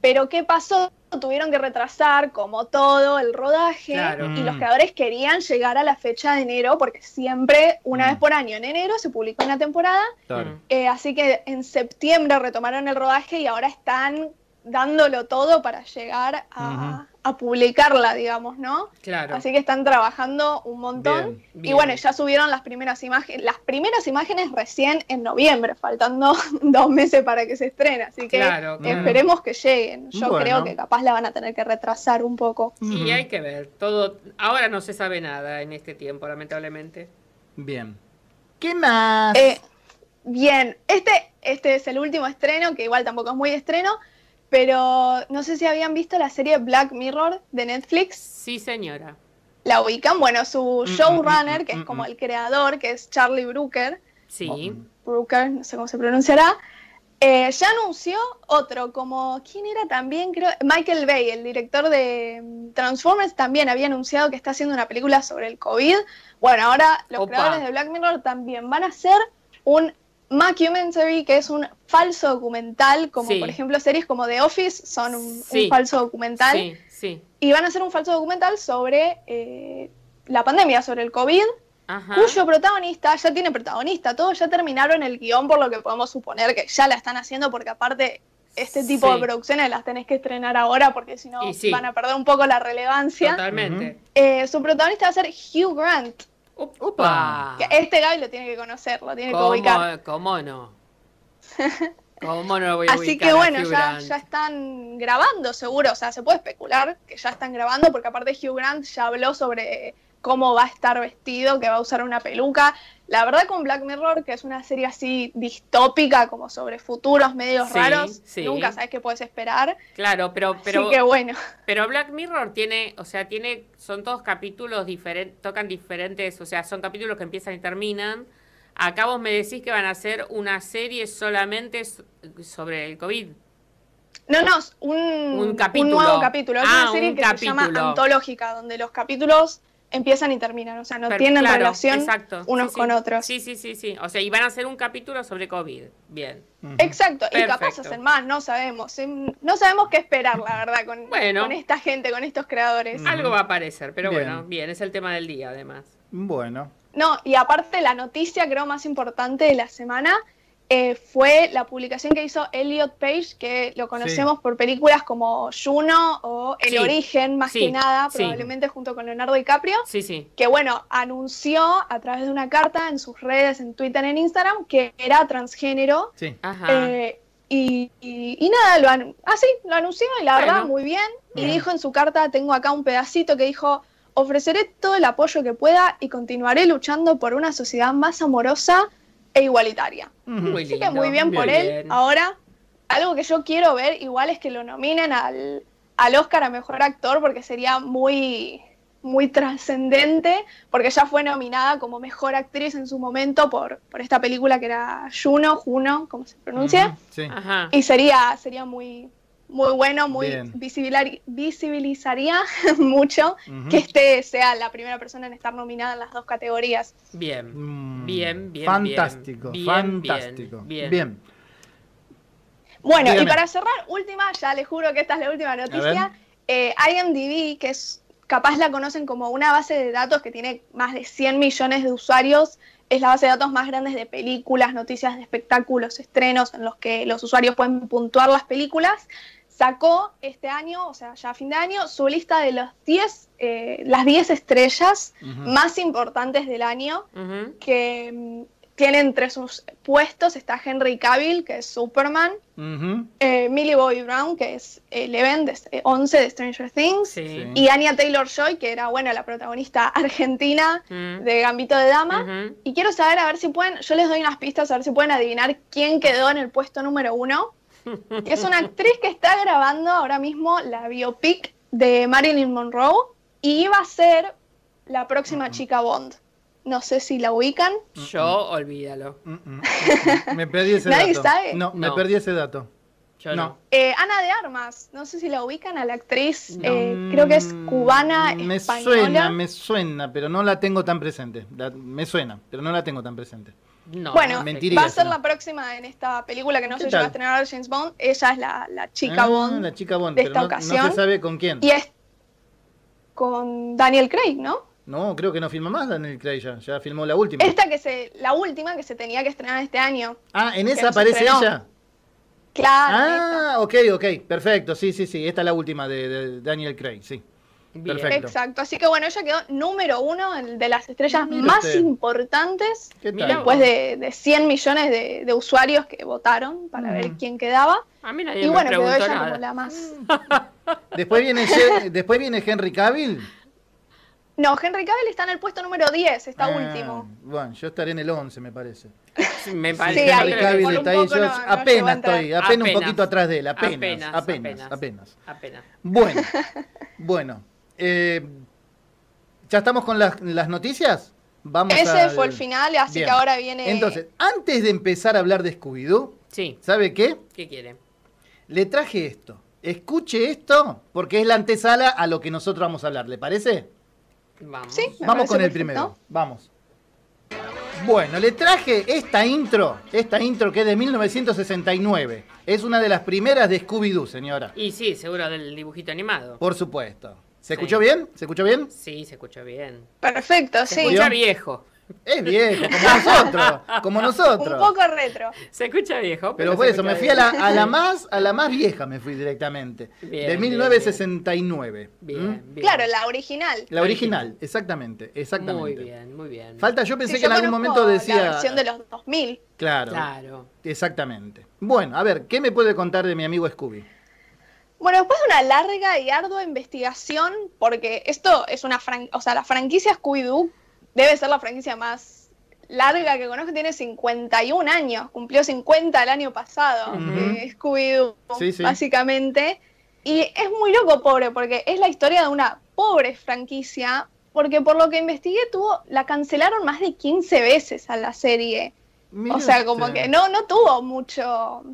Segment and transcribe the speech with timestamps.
[0.00, 0.92] Pero ¿qué pasó?
[1.20, 4.58] Tuvieron que retrasar, como todo, el rodaje y los mm.
[4.58, 8.20] creadores querían llegar a la fecha de enero porque siempre, una vez mm.
[8.20, 10.04] por año, en enero se publicó una temporada.
[10.68, 14.28] Eh, así que en septiembre retomaron el rodaje y ahora están
[14.70, 17.06] dándolo todo para llegar a,
[17.38, 18.88] publicarla, digamos, ¿no?
[19.02, 19.34] Claro.
[19.34, 21.42] Así que están trabajando un montón.
[21.62, 26.88] Y bueno, ya subieron las primeras imágenes, las primeras imágenes recién en noviembre, faltando dos
[26.88, 28.04] meses para que se estrene.
[28.04, 28.40] Así que
[28.82, 30.10] esperemos que lleguen.
[30.10, 32.72] Yo creo que capaz la van a tener que retrasar un poco.
[32.80, 33.66] Sí, hay que ver.
[33.78, 37.10] Todo, ahora no se sabe nada en este tiempo, lamentablemente.
[37.56, 37.98] Bien.
[38.58, 39.36] ¿Qué más?
[39.36, 39.60] Eh,
[40.24, 41.10] bien, este,
[41.42, 43.98] este es el último estreno, que igual tampoco es muy estreno,
[44.50, 48.16] pero no sé si habían visto la serie Black Mirror de Netflix.
[48.16, 49.16] Sí, señora.
[49.64, 50.18] La ubican.
[50.18, 54.00] Bueno, su mm, mm, showrunner, mm, que es como el creador, que es Charlie Brooker.
[54.26, 54.74] Sí.
[55.04, 56.56] Brooker, no sé cómo se pronunciará.
[57.20, 60.32] Eh, ya anunció otro, como, ¿quién era también?
[60.32, 65.22] Creo, Michael Bay, el director de Transformers, también había anunciado que está haciendo una película
[65.22, 65.96] sobre el COVID.
[66.40, 69.18] Bueno, ahora los creadores de Black Mirror también van a hacer
[69.64, 69.92] un
[70.30, 75.42] Mockumentary, que es un falso documental, como por ejemplo series como The Office son un,
[75.68, 76.56] falso documental.
[76.56, 77.22] Sí, sí.
[77.40, 79.90] Y van a hacer un falso documental sobre eh,
[80.26, 81.44] la pandemia, sobre el COVID,
[82.14, 84.14] cuyo protagonista ya tiene protagonista.
[84.14, 87.50] Todos ya terminaron el guion, por lo que podemos suponer que ya la están haciendo,
[87.50, 88.20] porque aparte
[88.56, 92.14] este tipo de producciones las tenés que estrenar ahora porque si no van a perder
[92.14, 93.30] un poco la relevancia.
[93.30, 93.98] Totalmente.
[94.14, 96.24] Eh, su protagonista va a ser Hugh Grant.
[96.58, 97.56] Upa.
[97.70, 100.02] este Gaby lo tiene que conocer, lo tiene que ubicar.
[100.02, 100.72] ¿Cómo no?
[102.20, 105.92] ¿Cómo no lo voy a Así que bueno, ya, ya, están grabando, seguro.
[105.92, 109.34] O sea, se puede especular que ya están grabando, porque aparte Hugh Grant ya habló
[109.34, 112.74] sobre cómo va a estar vestido, que va a usar una peluca.
[113.06, 117.72] La verdad con Black Mirror, que es una serie así distópica, como sobre futuros medios
[117.72, 119.76] raros, nunca sabes qué puedes esperar.
[119.94, 121.32] Claro, pero, pero, que bueno.
[121.64, 126.64] pero Black Mirror tiene, o sea, tiene, son todos capítulos diferentes, tocan diferentes, o sea,
[126.64, 128.26] son capítulos que empiezan y terminan.
[128.74, 131.82] Acá vos me decís que van a hacer una serie solamente
[132.42, 133.28] sobre el COVID.
[134.28, 136.60] No, no, un, un, nuevo capítulo.
[136.60, 140.84] Es una ah, serie que se llama Antológica, donde los capítulos empiezan y terminan, o
[140.84, 142.06] sea, no tienen relación
[142.46, 143.24] unos con otros.
[143.24, 143.96] Sí, sí, sí, sí.
[144.00, 145.84] O sea, y van a hacer un capítulo sobre COVID.
[146.08, 146.44] Bien.
[146.78, 148.96] Exacto, y capaz hacen más, no sabemos.
[149.40, 153.04] No sabemos qué esperar, la verdad, con, con esta gente, con estos creadores.
[153.06, 155.84] Algo va a aparecer, pero bueno, bien, es el tema del día además.
[156.10, 156.70] Bueno.
[156.94, 160.18] No, y aparte la noticia creo más importante de la semana
[160.70, 166.20] eh, fue la publicación que hizo Elliot Page, que lo conocemos por películas como Juno
[166.22, 169.78] o El Origen, más que nada, probablemente junto con Leonardo DiCaprio.
[169.86, 170.28] Sí, sí.
[170.36, 174.66] Que bueno, anunció a través de una carta en sus redes, en Twitter, en Instagram,
[174.66, 176.12] que era transgénero.
[176.16, 176.36] Sí.
[176.68, 181.00] Eh, y, y, nada, lo, ah, sí, lo anunció y la verdad muy bien.
[181.34, 183.82] Y dijo en su carta, tengo acá un pedacito que dijo,
[184.12, 188.90] ofreceré todo el apoyo que pueda y continuaré luchando por una sociedad más amorosa
[189.34, 190.10] e igualitaria.
[190.26, 191.86] Así que muy bien por él.
[191.88, 192.36] Ahora,
[192.88, 195.62] algo que yo quiero ver igual es que lo nominen al,
[195.96, 198.62] al Oscar a Mejor Actor porque sería muy,
[199.02, 204.20] muy trascendente, porque ya fue nominada como Mejor Actriz en su momento por, por esta
[204.20, 206.96] película que era Juno, Juno, como se pronuncia.
[207.72, 209.10] Y sería, sería muy,
[209.48, 210.28] muy bueno, muy
[211.26, 212.40] visibilizaría
[212.78, 213.36] mucho
[213.70, 216.94] que este sea la primera persona en estar nominada en las dos categorías.
[217.12, 218.66] Bien, mm, bien, bien.
[218.66, 220.62] Fantástico, fantástico.
[220.64, 221.18] Bien.
[222.82, 226.12] Bueno, y para cerrar, última, ya les juro que esta es la última noticia.
[226.46, 230.94] Eh, IMDb, que es capaz la conocen como una base de datos que tiene más
[230.94, 232.58] de 100 millones de usuarios,
[232.90, 236.76] es la base de datos más grande de películas, noticias de espectáculos, estrenos en los
[236.76, 239.08] que los usuarios pueden puntuar las películas
[239.58, 243.28] sacó este año, o sea, ya a fin de año, su lista de los 10,
[243.38, 247.04] eh, las 10 estrellas más importantes del año,
[247.58, 248.42] que mm,
[248.76, 252.30] tiene entre sus puestos está Henry Cavill, que es Superman,
[253.18, 258.58] eh, Millie Bobby Brown, que es Eleven, de, 11 de Stranger Things, y Anya Taylor-Joy,
[258.58, 262.52] que era, bueno, la protagonista argentina de Gambito de Dama.
[262.62, 264.92] Y quiero saber, a ver si pueden, yo les doy unas pistas, a ver si
[264.92, 267.57] pueden adivinar quién quedó en el puesto número uno
[268.24, 273.78] es una actriz que está grabando ahora mismo la biopic de Marilyn Monroe y iba
[273.78, 274.34] a ser
[274.86, 276.14] la próxima chica Bond.
[276.64, 277.72] No sé si la ubican.
[277.94, 279.18] Yo, olvídalo.
[280.34, 281.22] me perdí ese ¿Nadie dato.
[281.22, 281.54] Sabe?
[281.54, 282.68] No, me perdí ese dato.
[283.18, 283.58] Yo no.
[283.70, 287.34] Eh, Ana de Armas, no sé si la ubican a la actriz, eh, creo que
[287.34, 288.96] es cubana, me española.
[288.96, 291.44] Me suena, me suena, pero no la tengo tan presente.
[291.74, 293.54] me suena, pero no la tengo tan presente.
[293.92, 294.44] No, bueno,
[294.76, 297.68] va a ser la próxima en esta película que no se llega a estrenar James
[297.68, 297.94] Bond.
[297.98, 299.62] Ella es la, la chica ah, Bond.
[299.62, 300.76] La chica Bond, de esta ocasión.
[300.76, 301.58] no se sabe con quién.
[301.62, 301.90] Y es
[303.14, 304.66] con Daniel Craig, ¿no?
[304.86, 306.58] No, creo que no filma más Daniel Craig ya.
[306.58, 307.44] Ya filmó la última.
[307.44, 310.16] Esta que se, la última que se tenía que estrenar este año.
[310.32, 311.64] Ah, ¿en esa aparece ella?
[312.52, 312.96] Claro.
[312.98, 314.74] Ah, ok, ok, perfecto.
[314.74, 315.26] Sí, sí, sí.
[315.26, 317.22] Esta es la última de Daniel Craig, sí.
[317.84, 323.96] Exacto, así que bueno, ella quedó número uno de las estrellas más importantes después de,
[323.98, 327.16] de, 100 millones de, usuarios que votaron para ver mm.
[327.16, 327.84] quién quedaba.
[328.02, 329.92] A mí nadie y bueno, quedó ella como la más.
[330.96, 331.46] después, viene,
[331.90, 333.20] después viene Henry Cavill.
[334.38, 337.10] No, Henry Cavill está en el puesto número 10, está ah, último.
[337.22, 338.88] Bueno, yo estaré en el 11, me parece.
[339.52, 340.08] me parece.
[340.08, 344.70] Henry Cavill está ahí, yo apenas estoy, apenas, un poquito atrás de él, apenas, apenas,
[344.70, 345.18] apenas.
[345.26, 345.64] apenas.
[345.82, 346.22] Bueno,
[346.98, 347.42] bueno.
[347.78, 348.26] Eh,
[349.48, 351.14] ¿Ya estamos con las, noticias?
[351.42, 353.70] Vamos Ese fue el final, así que ahora viene.
[353.70, 356.58] Entonces, antes de empezar a hablar de Scooby-Doo, sí.
[356.60, 357.16] ¿sabe qué?
[357.32, 357.76] ¿Qué quiere?
[358.48, 359.40] Le traje esto.
[359.62, 363.08] Escuche esto, porque es la antesala a lo que nosotros vamos a hablar.
[363.08, 363.68] ¿Le parece?
[364.40, 364.76] Vamos.
[365.00, 365.96] vamos con el primero.
[366.08, 366.50] Vamos.
[367.86, 372.24] Bueno, le traje esta intro, esta intro que es de 1969.
[372.44, 374.52] Es una de las primeras de Scooby-Doo, señora.
[374.56, 376.38] Y sí, seguro del dibujito animado.
[376.38, 377.16] Por supuesto.
[377.48, 378.10] ¿Se escuchó bien?
[378.14, 378.70] ¿Se escuchó bien?
[378.70, 379.80] Sí, se escuchó bien.
[380.00, 380.80] Perfecto, se sí.
[380.82, 381.64] escucha viejo.
[382.04, 384.60] Es viejo, como nosotros, como nosotros.
[384.60, 385.30] Un poco retro.
[385.50, 386.36] Se escucha viejo.
[386.36, 389.00] Pero, por eso, me fui a la, a la, más a la más vieja, me
[389.00, 389.88] fui directamente.
[390.02, 391.90] de 1969.
[392.02, 392.54] Bien, ¿Mm?
[392.54, 393.64] bien, Claro, la original.
[393.70, 395.74] La original, exactamente, exactamente.
[395.76, 396.58] Muy bien, muy bien.
[396.58, 398.16] Falta, yo pensé que en algún momento decía...
[398.16, 399.40] La versión de los 2000.
[399.56, 399.92] Claro.
[399.92, 400.50] Claro.
[400.64, 401.46] Exactamente.
[401.60, 403.82] Bueno, a ver, ¿qué me puede contar de mi amigo Scooby?
[404.78, 409.34] Bueno, después de una larga y ardua investigación, porque esto es una fran o sea,
[409.34, 410.50] la franquicia Scooby-Doo
[410.94, 412.30] debe ser la franquicia más
[412.68, 418.14] larga que conozco, tiene 51 años, cumplió 50 el año pasado, eh, Scooby-Doo,
[418.62, 419.60] básicamente.
[420.04, 424.76] Y es muy loco, pobre, porque es la historia de una pobre franquicia, porque por
[424.76, 428.72] lo que investigué, tuvo, la cancelaron más de 15 veces a la serie.
[429.30, 431.64] o sea, como que no, no tuvo mucho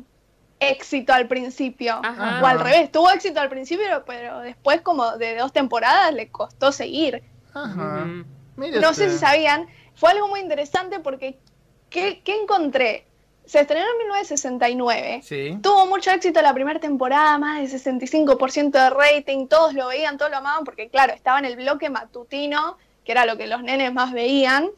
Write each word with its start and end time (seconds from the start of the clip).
éxito 0.69 1.13
al 1.13 1.27
principio. 1.27 1.99
O 1.99 2.45
al 2.45 2.59
revés, 2.59 2.91
tuvo 2.91 3.09
éxito 3.11 3.39
al 3.39 3.49
principio, 3.49 4.03
pero 4.05 4.39
después 4.39 4.81
como 4.81 5.17
de 5.17 5.35
dos 5.35 5.53
temporadas 5.53 6.13
le 6.13 6.29
costó 6.29 6.71
seguir. 6.71 7.23
Ajá 7.53 8.05
no 8.55 8.93
sé 8.93 9.11
si 9.11 9.17
sabían, 9.17 9.67
fue 9.95 10.11
algo 10.11 10.27
muy 10.27 10.39
interesante 10.39 10.99
porque 10.99 11.37
¿qué, 11.89 12.21
encontré? 12.25 13.05
Se 13.45 13.59
estrenó 13.59 13.85
en 13.91 13.97
1969. 13.99 15.21
Sí. 15.23 15.59
Tuvo 15.61 15.85
mucho 15.85 16.09
éxito 16.11 16.41
la 16.41 16.53
primera 16.53 16.79
temporada, 16.79 17.37
más 17.37 17.71
de 17.71 17.77
65% 17.77 18.71
de 18.71 18.89
rating, 18.89 19.47
todos 19.47 19.73
lo 19.73 19.87
veían, 19.87 20.17
todos 20.17 20.31
lo 20.31 20.37
amaban, 20.37 20.63
porque 20.63 20.89
claro, 20.89 21.13
estaba 21.13 21.37
en 21.39 21.45
el 21.45 21.55
bloque 21.55 21.89
matutino, 21.89 22.77
que 23.03 23.11
era 23.11 23.25
lo 23.25 23.37
que 23.37 23.45
los 23.45 23.61
nenes 23.61 23.93
más 23.93 24.13
veían. 24.13 24.69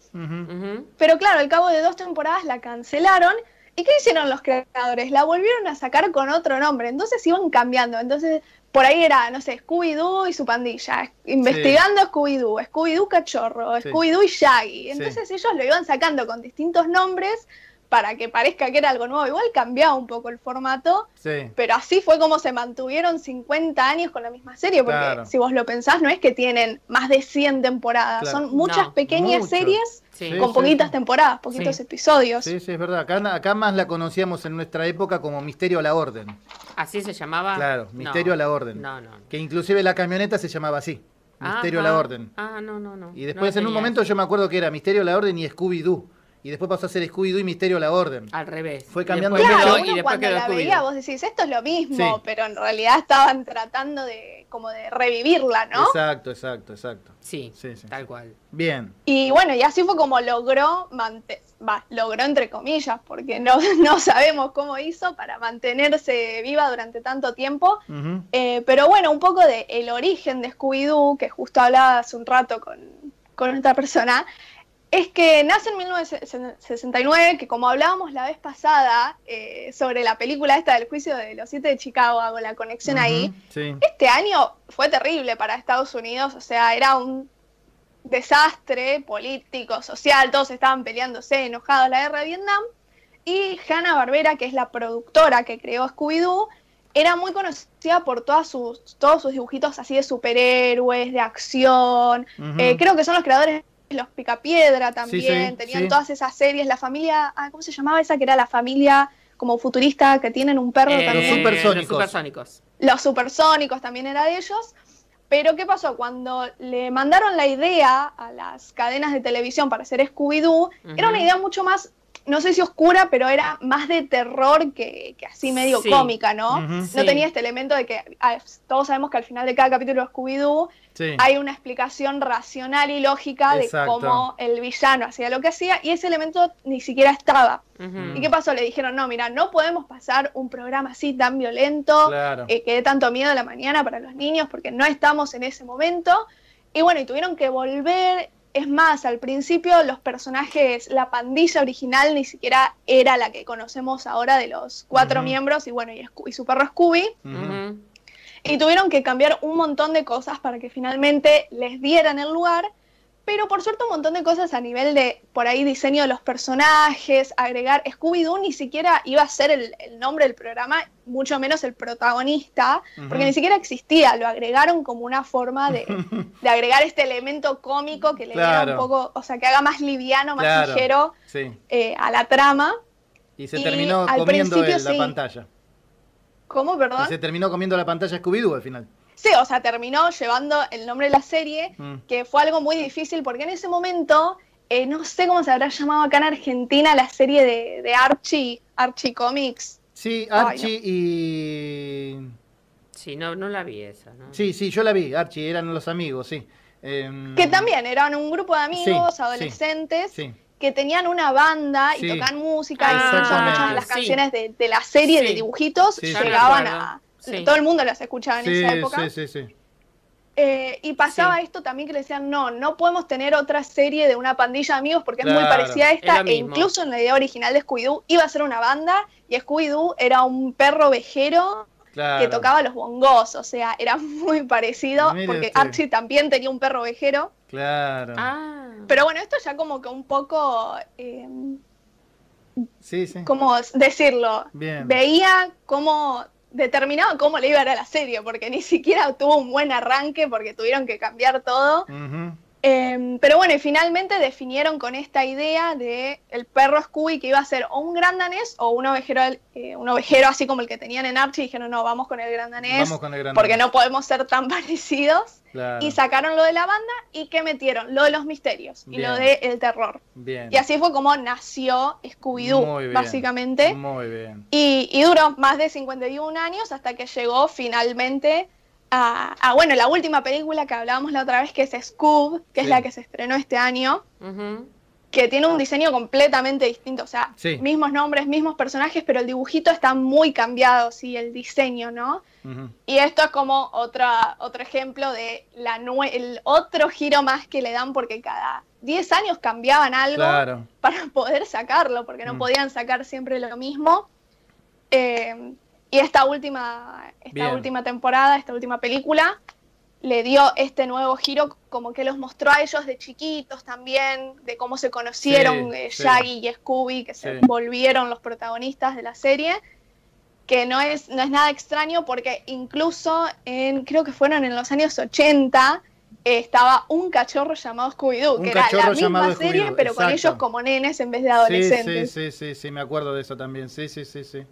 Pero 0.97 1.17
claro, 1.17 1.39
al 1.39 1.47
cabo 1.47 1.69
de 1.69 1.81
dos 1.81 1.95
temporadas 1.95 2.43
la 2.43 2.59
cancelaron. 2.59 3.33
¿Y 3.77 3.83
qué 3.83 3.91
hicieron 3.99 4.29
los 4.29 4.41
creadores? 4.41 5.11
La 5.11 5.23
volvieron 5.23 5.67
a 5.67 5.75
sacar 5.75 6.11
con 6.11 6.29
otro 6.29 6.59
nombre. 6.59 6.89
Entonces 6.89 7.25
iban 7.27 7.49
cambiando. 7.51 7.99
Entonces 7.99 8.41
por 8.71 8.85
ahí 8.85 9.03
era, 9.03 9.29
no 9.29 9.39
sé, 9.39 9.59
Scooby-Doo 9.59 10.27
y 10.29 10.33
su 10.33 10.45
pandilla, 10.45 11.11
investigando 11.25 12.01
Scooby-Doo, 12.01 12.61
Scooby-Doo 12.67 13.07
cachorro, 13.07 13.77
Scooby-Doo 13.77 14.23
y 14.23 14.27
Shaggy. 14.27 14.91
Entonces 14.91 15.31
ellos 15.31 15.53
lo 15.55 15.63
iban 15.63 15.85
sacando 15.85 16.27
con 16.27 16.41
distintos 16.41 16.87
nombres 16.87 17.47
para 17.89 18.15
que 18.15 18.29
parezca 18.29 18.69
que 18.71 18.79
era 18.79 18.89
algo 18.89 19.07
nuevo. 19.07 19.25
Igual 19.25 19.45
cambiaba 19.53 19.95
un 19.95 20.07
poco 20.07 20.29
el 20.29 20.37
formato, 20.37 21.07
pero 21.55 21.75
así 21.75 22.01
fue 22.01 22.19
como 22.19 22.37
se 22.37 22.51
mantuvieron 22.51 23.19
50 23.19 23.89
años 23.89 24.11
con 24.11 24.23
la 24.23 24.29
misma 24.29 24.57
serie, 24.57 24.83
porque 24.83 25.25
si 25.25 25.37
vos 25.37 25.51
lo 25.51 25.65
pensás, 25.65 26.01
no 26.01 26.09
es 26.09 26.19
que 26.19 26.31
tienen 26.31 26.81
más 26.87 27.09
de 27.09 27.21
100 27.21 27.61
temporadas, 27.61 28.29
son 28.29 28.55
muchas 28.55 28.89
pequeñas 28.89 29.49
series 29.49 30.03
con 30.39 30.53
poquitas 30.53 30.91
temporadas, 30.91 31.39
poquitos 31.39 31.79
episodios. 31.79 32.43
Sí, 32.43 32.59
sí, 32.59 32.71
es 32.71 32.79
verdad. 32.79 32.99
Acá, 32.99 33.35
acá, 33.35 33.55
más 33.55 33.75
la 33.75 33.87
conocíamos 33.87 34.45
en 34.45 34.55
nuestra 34.55 34.85
época 34.87 35.21
como 35.21 35.41
Misterio 35.41 35.79
a 35.79 35.81
la 35.81 35.95
Orden. 35.95 36.27
¿Así 36.75 37.01
se 37.01 37.13
llamaba? 37.13 37.55
Claro, 37.55 37.87
Misterio 37.93 38.33
a 38.33 38.35
la 38.35 38.49
Orden. 38.49 38.81
No, 38.81 39.01
no. 39.01 39.11
Que 39.29 39.37
inclusive 39.37 39.81
la 39.83 39.95
camioneta 39.95 40.37
se 40.37 40.47
llamaba 40.47 40.77
así. 40.79 41.01
Misterio 41.39 41.79
a 41.79 41.83
la 41.83 41.97
Orden. 41.97 42.31
Ah, 42.35 42.59
no, 42.61 42.79
no, 42.79 42.95
no. 42.95 43.11
Y 43.15 43.25
después 43.25 43.55
en 43.55 43.67
un 43.67 43.73
momento 43.73 44.03
yo 44.03 44.15
me 44.15 44.23
acuerdo 44.23 44.49
que 44.49 44.57
era 44.57 44.71
Misterio 44.71 45.01
a 45.01 45.05
la 45.05 45.17
Orden 45.17 45.37
y 45.37 45.47
Scooby-Doo 45.47 46.05
y 46.43 46.49
después 46.49 46.69
pasó 46.69 46.85
a 46.85 46.89
ser 46.89 47.03
Scooby-Doo 47.03 47.39
y 47.39 47.43
Misterio 47.43 47.77
a 47.77 47.79
la 47.79 47.91
Orden. 47.91 48.27
Al 48.31 48.47
revés. 48.47 48.85
Fue 48.89 49.05
cambiando 49.05 49.37
y 49.37 49.41
después, 49.41 49.63
claro, 49.63 49.81
uno 49.81 50.03
cuando 50.03 50.29
la 50.29 50.47
veía 50.47 50.81
vos 50.81 50.95
decís, 50.95 51.21
esto 51.23 51.43
es 51.43 51.49
lo 51.49 51.61
mismo, 51.61 52.21
pero 52.23 52.45
en 52.45 52.55
realidad 52.55 52.99
estaban 52.99 53.43
tratando 53.45 54.05
de 54.05 54.45
como 54.49 54.69
de 54.69 54.89
revivirla, 54.89 55.65
¿no? 55.65 55.83
Exacto, 55.87 56.31
exacto, 56.31 56.73
exacto. 56.73 57.11
Sí, 57.19 57.51
sí, 57.53 57.73
tal 57.89 58.05
cual. 58.05 58.33
Bien. 58.51 58.93
Y 59.05 59.29
bueno, 59.31 59.53
y 59.53 59.61
así 59.61 59.83
fue 59.83 59.95
como 59.97 60.21
logró 60.21 60.89
va, 61.67 61.85
logró 61.89 62.23
entre 62.23 62.49
comillas, 62.49 62.99
porque 63.05 63.39
no, 63.39 63.57
no 63.79 63.99
sabemos 63.99 64.51
cómo 64.51 64.77
hizo 64.77 65.15
para 65.15 65.37
mantenerse 65.39 66.41
viva 66.43 66.69
durante 66.69 67.01
tanto 67.01 67.33
tiempo. 67.33 67.79
Eh, 68.31 68.63
pero 68.65 68.87
bueno, 68.87 69.11
un 69.11 69.19
poco 69.19 69.41
de 69.41 69.65
el 69.69 69.89
origen 69.89 70.41
de 70.41 70.51
Scooby-Doo, 70.51 71.17
que 71.17 71.29
justo 71.29 71.61
hablaba 71.61 71.99
hace 71.99 72.15
un 72.15 72.25
rato 72.25 72.61
con, 72.61 72.79
con 73.35 73.57
otra 73.57 73.73
persona, 73.73 74.25
es 74.89 75.09
que 75.09 75.43
nace 75.43 75.69
en 75.69 75.77
1969, 75.77 77.37
que 77.37 77.47
como 77.47 77.67
hablábamos 77.67 78.13
la 78.13 78.27
vez 78.27 78.37
pasada 78.37 79.17
eh, 79.25 79.71
sobre 79.73 80.03
la 80.03 80.17
película 80.17 80.57
esta 80.57 80.75
del 80.75 80.87
juicio 80.87 81.15
de 81.15 81.35
los 81.35 81.49
siete 81.49 81.67
de 81.67 81.77
Chicago, 81.77 82.21
hago 82.21 82.39
la 82.39 82.55
conexión 82.55 82.97
ahí, 82.97 83.33
este 83.53 84.07
año 84.07 84.53
fue 84.69 84.87
terrible 84.87 85.35
para 85.35 85.55
Estados 85.55 85.93
Unidos, 85.93 86.35
o 86.35 86.41
sea, 86.41 86.73
era 86.75 86.97
un 86.97 87.29
desastre 88.05 89.01
político, 89.01 89.81
social, 89.81 90.31
todos 90.31 90.51
estaban 90.51 90.85
peleándose, 90.85 91.45
enojados, 91.45 91.89
la 91.89 92.03
guerra 92.03 92.19
de 92.21 92.25
Vietnam, 92.25 92.63
y 93.25 93.59
Hanna 93.67 93.93
Barbera, 93.93 94.37
que 94.37 94.45
es 94.45 94.53
la 94.53 94.69
productora 94.69 95.43
que 95.43 95.59
creó 95.59 95.85
Scooby-Doo, 95.89 96.47
era 96.93 97.17
muy 97.17 97.33
conocida 97.33 98.05
por 98.05 98.21
todas 98.21 98.47
sus, 98.47 98.95
todos 98.97 99.21
sus 99.21 99.33
dibujitos 99.33 99.77
así 99.79 99.95
de 99.95 100.03
superhéroes, 100.03 101.11
de 101.11 101.19
acción, 101.19 102.25
eh, 102.57 102.77
creo 102.79 102.95
que 102.95 103.03
son 103.03 103.15
los 103.15 103.23
creadores 103.25 103.65
los 103.89 104.07
Picapiedra 104.07 104.91
también, 104.91 105.55
tenían 105.57 105.87
todas 105.87 106.09
esas 106.09 106.35
series, 106.35 106.67
la 106.67 106.77
familia, 106.77 107.33
ah, 107.35 107.49
¿cómo 107.51 107.61
se 107.61 107.71
llamaba 107.71 108.01
esa? 108.01 108.17
Que 108.17 108.23
era 108.23 108.35
la 108.35 108.47
familia 108.47 109.09
como 109.37 109.57
futurista 109.57 110.19
que 110.19 110.31
tienen 110.31 110.57
un 110.57 110.71
perro 110.71 110.91
eh, 110.91 111.05
también. 111.05 111.29
Los 111.29 111.37
supersónicos. 111.37 111.75
Los 111.77 111.87
supersónicos. 111.87 112.63
Los 112.79 113.01
supersónicos 113.01 113.81
también 113.81 114.07
era 114.07 114.25
de 114.25 114.37
ellos. 114.37 114.75
Pero 115.29 115.55
¿qué 115.55 115.65
pasó? 115.65 115.97
Cuando 115.97 116.47
le 116.57 116.89
mandaron 116.89 117.35
la 117.35 117.47
idea 117.47 118.05
a 118.05 118.31
las 118.31 118.71
cadenas 118.71 119.11
de 119.11 119.19
televisión 119.19 119.69
para 119.69 119.83
hacer 119.83 119.99
Scooby-Doo, 119.99 120.69
era 120.95 121.09
una 121.09 121.19
idea 121.19 121.35
mucho 121.37 121.65
más 121.65 121.91
no 122.27 122.41
sé 122.41 122.53
si 122.53 122.61
oscura, 122.61 123.07
pero 123.09 123.29
era 123.29 123.57
más 123.61 123.87
de 123.87 124.03
terror 124.03 124.73
que, 124.73 125.15
así 125.31 125.51
medio 125.51 125.81
cómica, 125.81 126.33
¿no? 126.33 126.59
no 126.59 127.05
tenía 127.05 127.25
este 127.25 127.39
elemento 127.39 127.75
de 127.75 127.85
que 127.85 128.17
todos 128.67 128.87
sabemos 128.87 129.09
que 129.09 129.17
al 129.17 129.23
final 129.23 129.45
de 129.45 129.55
cada 129.55 129.69
capítulo 129.69 130.01
de 130.01 130.07
Scooby-Doo 130.09 130.69
hay 131.17 131.37
una 131.37 131.51
explicación 131.51 132.21
racional 132.21 132.91
y 132.91 132.99
lógica 132.99 133.55
de 133.55 133.69
cómo 133.85 134.35
el 134.37 134.59
villano 134.59 135.05
hacía 135.05 135.29
lo 135.29 135.41
que 135.41 135.47
hacía 135.47 135.79
y 135.81 135.91
ese 135.91 136.07
elemento 136.07 136.51
ni 136.65 136.81
siquiera 136.81 137.11
estaba. 137.11 137.63
¿Y 137.79 138.19
qué 138.19 138.29
pasó? 138.29 138.53
Le 138.53 138.63
dijeron, 138.63 138.95
no, 138.95 139.07
mira, 139.07 139.29
no 139.29 139.51
podemos 139.51 139.85
pasar 139.85 140.31
un 140.33 140.49
programa 140.49 140.91
así 140.91 141.13
tan 141.13 141.37
violento, 141.37 142.11
eh, 142.47 142.63
que 142.63 142.73
dé 142.73 142.81
tanto 142.81 143.11
miedo 143.11 143.31
a 143.31 143.35
la 143.35 143.43
mañana 143.43 143.83
para 143.83 143.99
los 143.99 144.15
niños 144.15 144.47
porque 144.49 144.71
no 144.71 144.85
estamos 144.85 145.33
en 145.33 145.43
ese 145.43 145.63
momento. 145.63 146.27
Y 146.73 146.81
bueno, 146.81 146.99
y 146.99 147.05
tuvieron 147.05 147.35
que 147.35 147.49
volver 147.49 148.29
es 148.57 148.67
más, 148.67 149.05
al 149.05 149.19
principio 149.19 149.83
los 149.83 149.99
personajes, 149.99 150.89
la 150.89 151.09
pandilla 151.09 151.61
original 151.61 152.15
ni 152.15 152.25
siquiera 152.25 152.75
era 152.85 153.17
la 153.17 153.31
que 153.31 153.45
conocemos 153.45 154.07
ahora 154.07 154.37
de 154.37 154.47
los 154.47 154.85
cuatro 154.87 155.21
miembros 155.21 155.67
y 155.67 155.71
bueno, 155.71 155.91
y, 155.93 156.31
su 156.31 156.45
perro 156.45 156.65
Scooby. 156.67 157.07
Y 158.43 158.57
tuvieron 158.57 158.89
que 158.89 159.03
cambiar 159.03 159.39
un 159.41 159.57
montón 159.57 159.93
de 159.93 160.05
cosas 160.05 160.39
para 160.39 160.59
que 160.59 160.69
finalmente 160.69 161.47
les 161.51 161.81
dieran 161.81 162.17
el 162.19 162.31
lugar 162.31 162.65
pero 163.27 163.49
por 163.49 163.61
suerte 163.61 163.83
un 163.83 163.89
montón 163.89 164.13
de 164.13 164.23
cosas 164.23 164.53
a 164.53 164.61
nivel 164.61 164.95
de, 164.95 165.21
por 165.33 165.47
ahí, 165.47 165.65
diseño 165.65 166.03
de 166.03 166.07
los 166.07 166.21
personajes, 166.21 167.33
agregar, 167.35 167.83
Scooby-Doo 167.83 168.39
ni 168.39 168.53
siquiera 168.53 169.01
iba 169.03 169.21
a 169.21 169.27
ser 169.27 169.51
el, 169.51 169.75
nombre 169.99 170.23
del 170.23 170.33
programa, 170.33 170.77
mucho 171.05 171.37
menos 171.37 171.61
el 171.65 171.73
protagonista, 171.73 172.81
porque 173.09 173.25
ni 173.25 173.33
siquiera 173.33 173.57
existía, 173.57 174.15
lo 174.15 174.27
agregaron 174.27 174.81
como 174.81 175.01
una 175.01 175.25
forma 175.25 175.71
de, 175.71 175.83
agregar 176.49 176.83
este 176.83 177.03
elemento 177.03 177.59
cómico 177.59 178.15
que 178.15 178.27
le 178.27 178.33
diera 178.35 178.63
un 178.63 178.77
poco, 178.77 179.11
o 179.13 179.21
sea, 179.21 179.37
que 179.37 179.45
haga 179.45 179.61
más 179.61 179.81
liviano, 179.81 180.37
más 180.37 180.69
ligero 180.69 181.13
eh, 181.67 181.95
a 181.99 182.09
la 182.11 182.29
trama. 182.29 182.75
Y 183.35 183.49
se 183.49 183.59
terminó 183.59 184.05
comiendo 184.07 184.63
la 184.63 184.97
pantalla. 184.97 185.47
¿Cómo, 186.47 186.77
perdón? 186.77 187.09
se 187.09 187.17
terminó 187.17 187.49
comiendo 187.49 187.75
la 187.75 187.83
pantalla 187.83 188.21
Scooby-Doo 188.21 188.55
al 188.55 188.61
final. 188.61 188.87
Sí, 189.17 189.29
o 189.41 189.45
sea, 189.45 189.61
terminó 189.61 190.11
llevando 190.11 190.55
el 190.69 190.85
nombre 190.85 191.07
de 191.07 191.11
la 191.11 191.23
serie, 191.23 191.73
mm. 191.75 191.95
que 192.07 192.23
fue 192.23 192.43
algo 192.43 192.61
muy 192.61 192.75
difícil 192.75 193.23
porque 193.23 193.43
en 193.43 193.49
ese 193.49 193.67
momento, 193.67 194.37
eh, 194.69 194.85
no 194.85 195.03
sé 195.03 195.27
cómo 195.27 195.43
se 195.43 195.49
habrá 195.49 195.69
llamado 195.69 196.03
acá 196.03 196.17
en 196.17 196.23
Argentina 196.25 196.95
la 196.95 197.09
serie 197.09 197.43
de, 197.43 197.93
Archie, 197.95 198.61
Archie 198.75 199.15
Comics. 199.15 199.81
Sí, 199.93 200.27
Archie 200.29 200.79
y... 200.83 202.19
Sí, 202.91 203.15
no, 203.15 203.35
no 203.35 203.49
la 203.49 203.63
vi 203.63 203.81
esa. 203.81 204.13
¿no? 204.13 204.31
Sí, 204.31 204.53
sí, 204.53 204.69
yo 204.69 204.83
la 204.83 204.93
vi, 204.93 205.15
Archie, 205.15 205.49
eran 205.49 205.73
los 205.73 205.87
amigos, 205.87 206.27
sí. 206.27 206.47
Em, 206.83 207.35
que 207.35 207.47
también 207.47 207.87
eran 207.87 208.13
un 208.13 208.29
grupo 208.29 208.55
de 208.55 208.61
amigos, 208.61 209.19
adolescentes. 209.19 210.13
que 210.59 210.71
tenían 210.71 211.07
una 211.07 211.31
banda 211.31 211.97
y 211.97 212.07
tocaban 212.07 212.37
música 212.37 212.91
y 212.91 212.95
muchas 212.95 213.69
de 213.69 213.75
las 213.75 213.85
canciones 213.87 214.31
de, 214.31 214.67
la 214.67 214.81
serie 214.81 215.23
de 215.23 215.33
dibujitos 215.33 215.97
llegaban 215.97 216.67
a, 216.67 217.01
todo 217.45 217.55
el 217.55 217.61
mundo 217.63 217.83
las 217.83 218.01
escuchaba 218.01 218.41
en 218.41 218.51
esa 218.51 218.73
época. 218.73 219.09
Sí, 219.09 219.09
sí, 219.09 219.27
sí. 219.27 219.55
Eh, 220.39 220.79
y 220.83 220.93
pasaba 220.93 221.41
esto 221.41 221.63
también 221.63 221.87
que 221.87 221.93
le 221.93 221.99
decían, 221.99 222.29
no, 222.29 222.51
no 222.51 222.77
podemos 222.77 223.07
tener 223.07 223.33
otra 223.33 223.63
serie 223.63 224.07
de 224.07 224.15
una 224.15 224.37
pandilla 224.37 224.75
de 224.75 224.79
amigos 224.79 225.01
porque 225.03 225.23
es 225.23 225.33
muy 225.33 225.43
parecida 225.43 225.87
a 225.87 225.91
esta. 225.93 226.21
E 226.21 226.35
incluso 226.35 226.83
en 226.83 226.91
la 226.91 227.01
idea 227.01 227.15
original 227.15 227.55
de 227.55 227.65
Scooby-Doo 227.65 228.03
iba 228.07 228.23
a 228.23 228.29
ser 228.29 228.43
una 228.43 228.59
banda 228.59 229.07
y 229.27 229.35
Scooby-Doo 229.35 229.95
era 229.97 230.21
un 230.21 230.53
perro 230.53 230.91
vejero 230.91 231.67
que 231.91 232.27
tocaba 232.27 232.61
los 232.61 232.75
bongos. 232.75 233.33
O 233.33 233.43
sea, 233.43 233.75
era 233.79 233.97
muy 233.97 234.43
parecido 234.43 235.11
porque 235.25 235.51
Archie 235.55 235.87
también 235.87 236.29
tenía 236.29 236.51
un 236.51 236.59
perro 236.59 236.83
vejero. 236.83 237.31
Claro. 237.47 238.13
Ah. 238.15 238.69
Pero 238.87 239.05
bueno, 239.05 239.19
esto 239.19 239.37
ya 239.43 239.57
como 239.57 239.81
que 239.81 239.89
un 239.89 240.03
poco... 240.03 240.75
Eh, 240.99 241.27
sí, 242.79 243.07
sí. 243.07 243.23
¿Cómo 243.23 243.55
decirlo? 243.73 244.45
Veía 244.53 245.49
cómo 245.65 246.25
determinaba 246.51 247.17
cómo 247.17 247.39
le 247.39 247.49
iba 247.49 247.59
a 247.59 247.61
ir 247.63 247.69
a 247.69 247.75
la 247.75 247.85
serie, 247.85 248.21
porque 248.21 248.49
ni 248.49 248.61
siquiera 248.61 249.13
tuvo 249.13 249.37
un 249.37 249.51
buen 249.51 249.71
arranque 249.71 250.27
porque 250.27 250.53
tuvieron 250.53 250.85
que 250.85 250.97
cambiar 250.97 251.41
todo. 251.41 251.85
Em, 252.67 253.17
pero 253.19 253.37
bueno, 253.37 253.53
y 253.53 253.59
finalmente 253.59 254.19
definieron 254.19 254.77
con 254.77 254.93
esta 254.93 255.23
idea 255.23 255.75
de 255.75 256.19
el 256.29 256.45
perro 256.45 256.81
Scooby 256.81 257.19
que 257.19 257.27
iba 257.27 257.39
a 257.39 257.45
ser 257.45 257.65
o 257.69 257.79
un 257.79 257.93
gran 257.93 258.17
danés 258.17 258.55
o 258.59 258.71
un 258.71 258.85
ovejero, 258.85 259.21
eh, 259.55 259.77
un 259.77 259.87
ovejero 259.87 260.27
así 260.27 260.45
como 260.45 260.59
el 260.59 260.67
que 260.67 260.77
tenían 260.77 261.05
en 261.05 261.17
Archie. 261.17 261.43
Y 261.43 261.47
dijeron, 261.47 261.71
no, 261.71 261.83
vamos 261.83 262.09
con 262.09 262.19
el 262.19 262.29
gran 262.29 262.51
danés, 262.51 262.91
porque 263.33 263.55
no 263.55 263.71
podemos 263.71 264.05
ser 264.05 264.25
tan 264.27 264.47
parecidos. 264.49 265.41
Y 265.79 265.89
sacaron 265.89 266.35
lo 266.35 266.43
de 266.43 266.53
la 266.53 266.67
banda 266.67 266.93
y 267.11 267.27
¿qué 267.27 267.41
metieron? 267.41 267.95
Lo 267.95 268.03
de 268.03 268.11
los 268.11 268.25
misterios 268.25 268.85
y 268.91 268.97
lo 268.97 269.15
del 269.15 269.39
el 269.41 269.57
terror. 269.57 270.01
Bien. 270.13 270.49
Y 270.51 270.57
así 270.57 270.77
fue 270.77 270.91
como 270.91 271.15
nació 271.17 271.97
Scooby-Doo, 272.03 272.93
básicamente. 272.93 273.73
Muy 273.73 274.07
bien. 274.07 274.45
Y, 274.51 274.87
y 274.91 275.01
duró 275.01 275.31
más 275.37 275.57
de 275.57 275.69
51 275.69 276.39
años 276.39 276.71
hasta 276.71 276.93
que 276.93 277.07
llegó 277.07 277.47
finalmente 277.47 278.49
a, 278.89 279.53
bueno, 279.55 279.75
la 279.75 279.87
última 279.87 280.23
película 280.23 280.65
que 280.65 280.73
hablábamos 280.73 281.11
la 281.11 281.23
otra 281.23 281.41
vez, 281.41 281.51
que 281.51 281.63
es 281.63 281.71
Scoob, 281.71 282.43
que 282.53 282.61
es 282.61 282.67
la 282.67 282.81
que 282.81 282.91
se 282.91 283.01
estrenó 283.01 283.35
este 283.35 283.57
año, 283.57 284.03
que 285.11 285.27
tiene 285.27 285.47
un 285.47 285.57
diseño 285.57 285.91
completamente 285.91 286.65
distinto, 286.65 287.03
o 287.03 287.07
sea, 287.07 287.33
mismos 287.61 287.91
nombres, 287.91 288.27
mismos 288.27 288.55
personajes, 288.55 289.03
pero 289.03 289.19
el 289.19 289.27
dibujito 289.27 289.71
está 289.71 289.93
muy 289.93 290.33
cambiado, 290.33 290.91
sí, 290.91 291.15
el 291.17 291.33
diseño, 291.33 291.91
¿no? 291.91 292.23
Y 292.85 292.97
esto 292.97 293.23
es 293.23 293.29
como 293.29 293.69
otra, 293.73 294.37
otro 294.39 294.63
ejemplo 294.63 295.11
de 295.11 295.45
la 295.55 295.75
el 296.11 296.39
otro 296.43 296.87
giro 296.89 297.21
más 297.21 297.45
que 297.47 297.61
le 297.61 297.71
dan 297.71 297.91
porque 297.91 298.21
cada 298.21 298.63
10 298.81 299.11
años 299.11 299.37
cambiaban 299.39 299.93
algo 299.93 300.23
para 300.81 301.07
poder 301.13 301.45
sacarlo, 301.45 302.05
porque 302.05 302.23
no 302.23 302.35
mm. 302.35 302.39
podían 302.39 302.69
sacar 302.69 303.03
siempre 303.03 303.39
lo 303.39 303.57
mismo. 303.57 304.07
Eh, 304.91 305.55
y 305.89 305.99
esta 305.99 306.25
última, 306.25 307.13
esta 307.21 307.53
última 307.53 307.83
temporada, 307.83 308.37
esta 308.37 308.53
última 308.53 308.79
película, 308.79 309.39
le 310.01 310.23
dio 310.23 310.41
este 310.55 310.85
nuevo 310.85 311.15
giro, 311.15 311.57
como 311.69 311.93
que 311.93 312.03
los 312.03 312.17
mostró 312.17 312.51
a 312.51 312.61
ellos 312.61 312.85
de 312.85 312.97
chiquitos 312.97 313.63
también, 313.63 314.33
de 314.43 314.57
cómo 314.57 314.77
se 314.77 314.91
conocieron 314.91 315.73
eh, 315.73 315.89
Shaggy 315.91 316.47
y 316.47 316.53
Scooby, 316.53 317.03
que 317.03 317.13
se 317.13 317.39
volvieron 317.41 318.09
los 318.09 318.19
protagonistas 318.19 318.95
de 318.95 319.01
la 319.01 319.15
serie, 319.15 319.55
que 320.45 320.65
no 320.65 320.79
es, 320.79 321.09
no 321.09 321.21
es 321.21 321.29
nada 321.29 321.49
extraño 321.49 322.05
porque 322.05 322.43
incluso 322.45 323.25
en, 323.45 323.85
creo 323.85 324.03
que 324.03 324.11
fueron 324.11 324.45
en 324.45 324.55
los 324.55 324.71
años 324.71 324.97
80, 324.99 325.81
estaba 326.23 326.85
un 326.89 327.09
cachorro 327.09 327.53
llamado 327.53 327.91
Scooby-Doo, 327.91 328.41
que 328.41 328.51
era 328.51 328.67
la 328.71 328.89
misma 328.91 329.35
serie, 329.35 329.71
pero 329.75 329.95
con 329.95 330.09
ellos 330.09 330.35
como 330.35 330.61
nenes 330.61 330.99
en 330.99 331.11
vez 331.11 331.23
de 331.23 331.31
adolescentes. 331.31 332.11
Sí, 332.11 332.31
sí, 332.31 332.53
sí, 332.53 332.55
sí, 332.55 332.71
me 332.71 332.81
acuerdo 332.81 333.13
de 333.13 333.21
eso 333.21 333.35
también, 333.35 333.69
sí, 333.69 333.89
sí, 333.89 334.05
sí, 334.05 334.23
sí. 334.23 334.45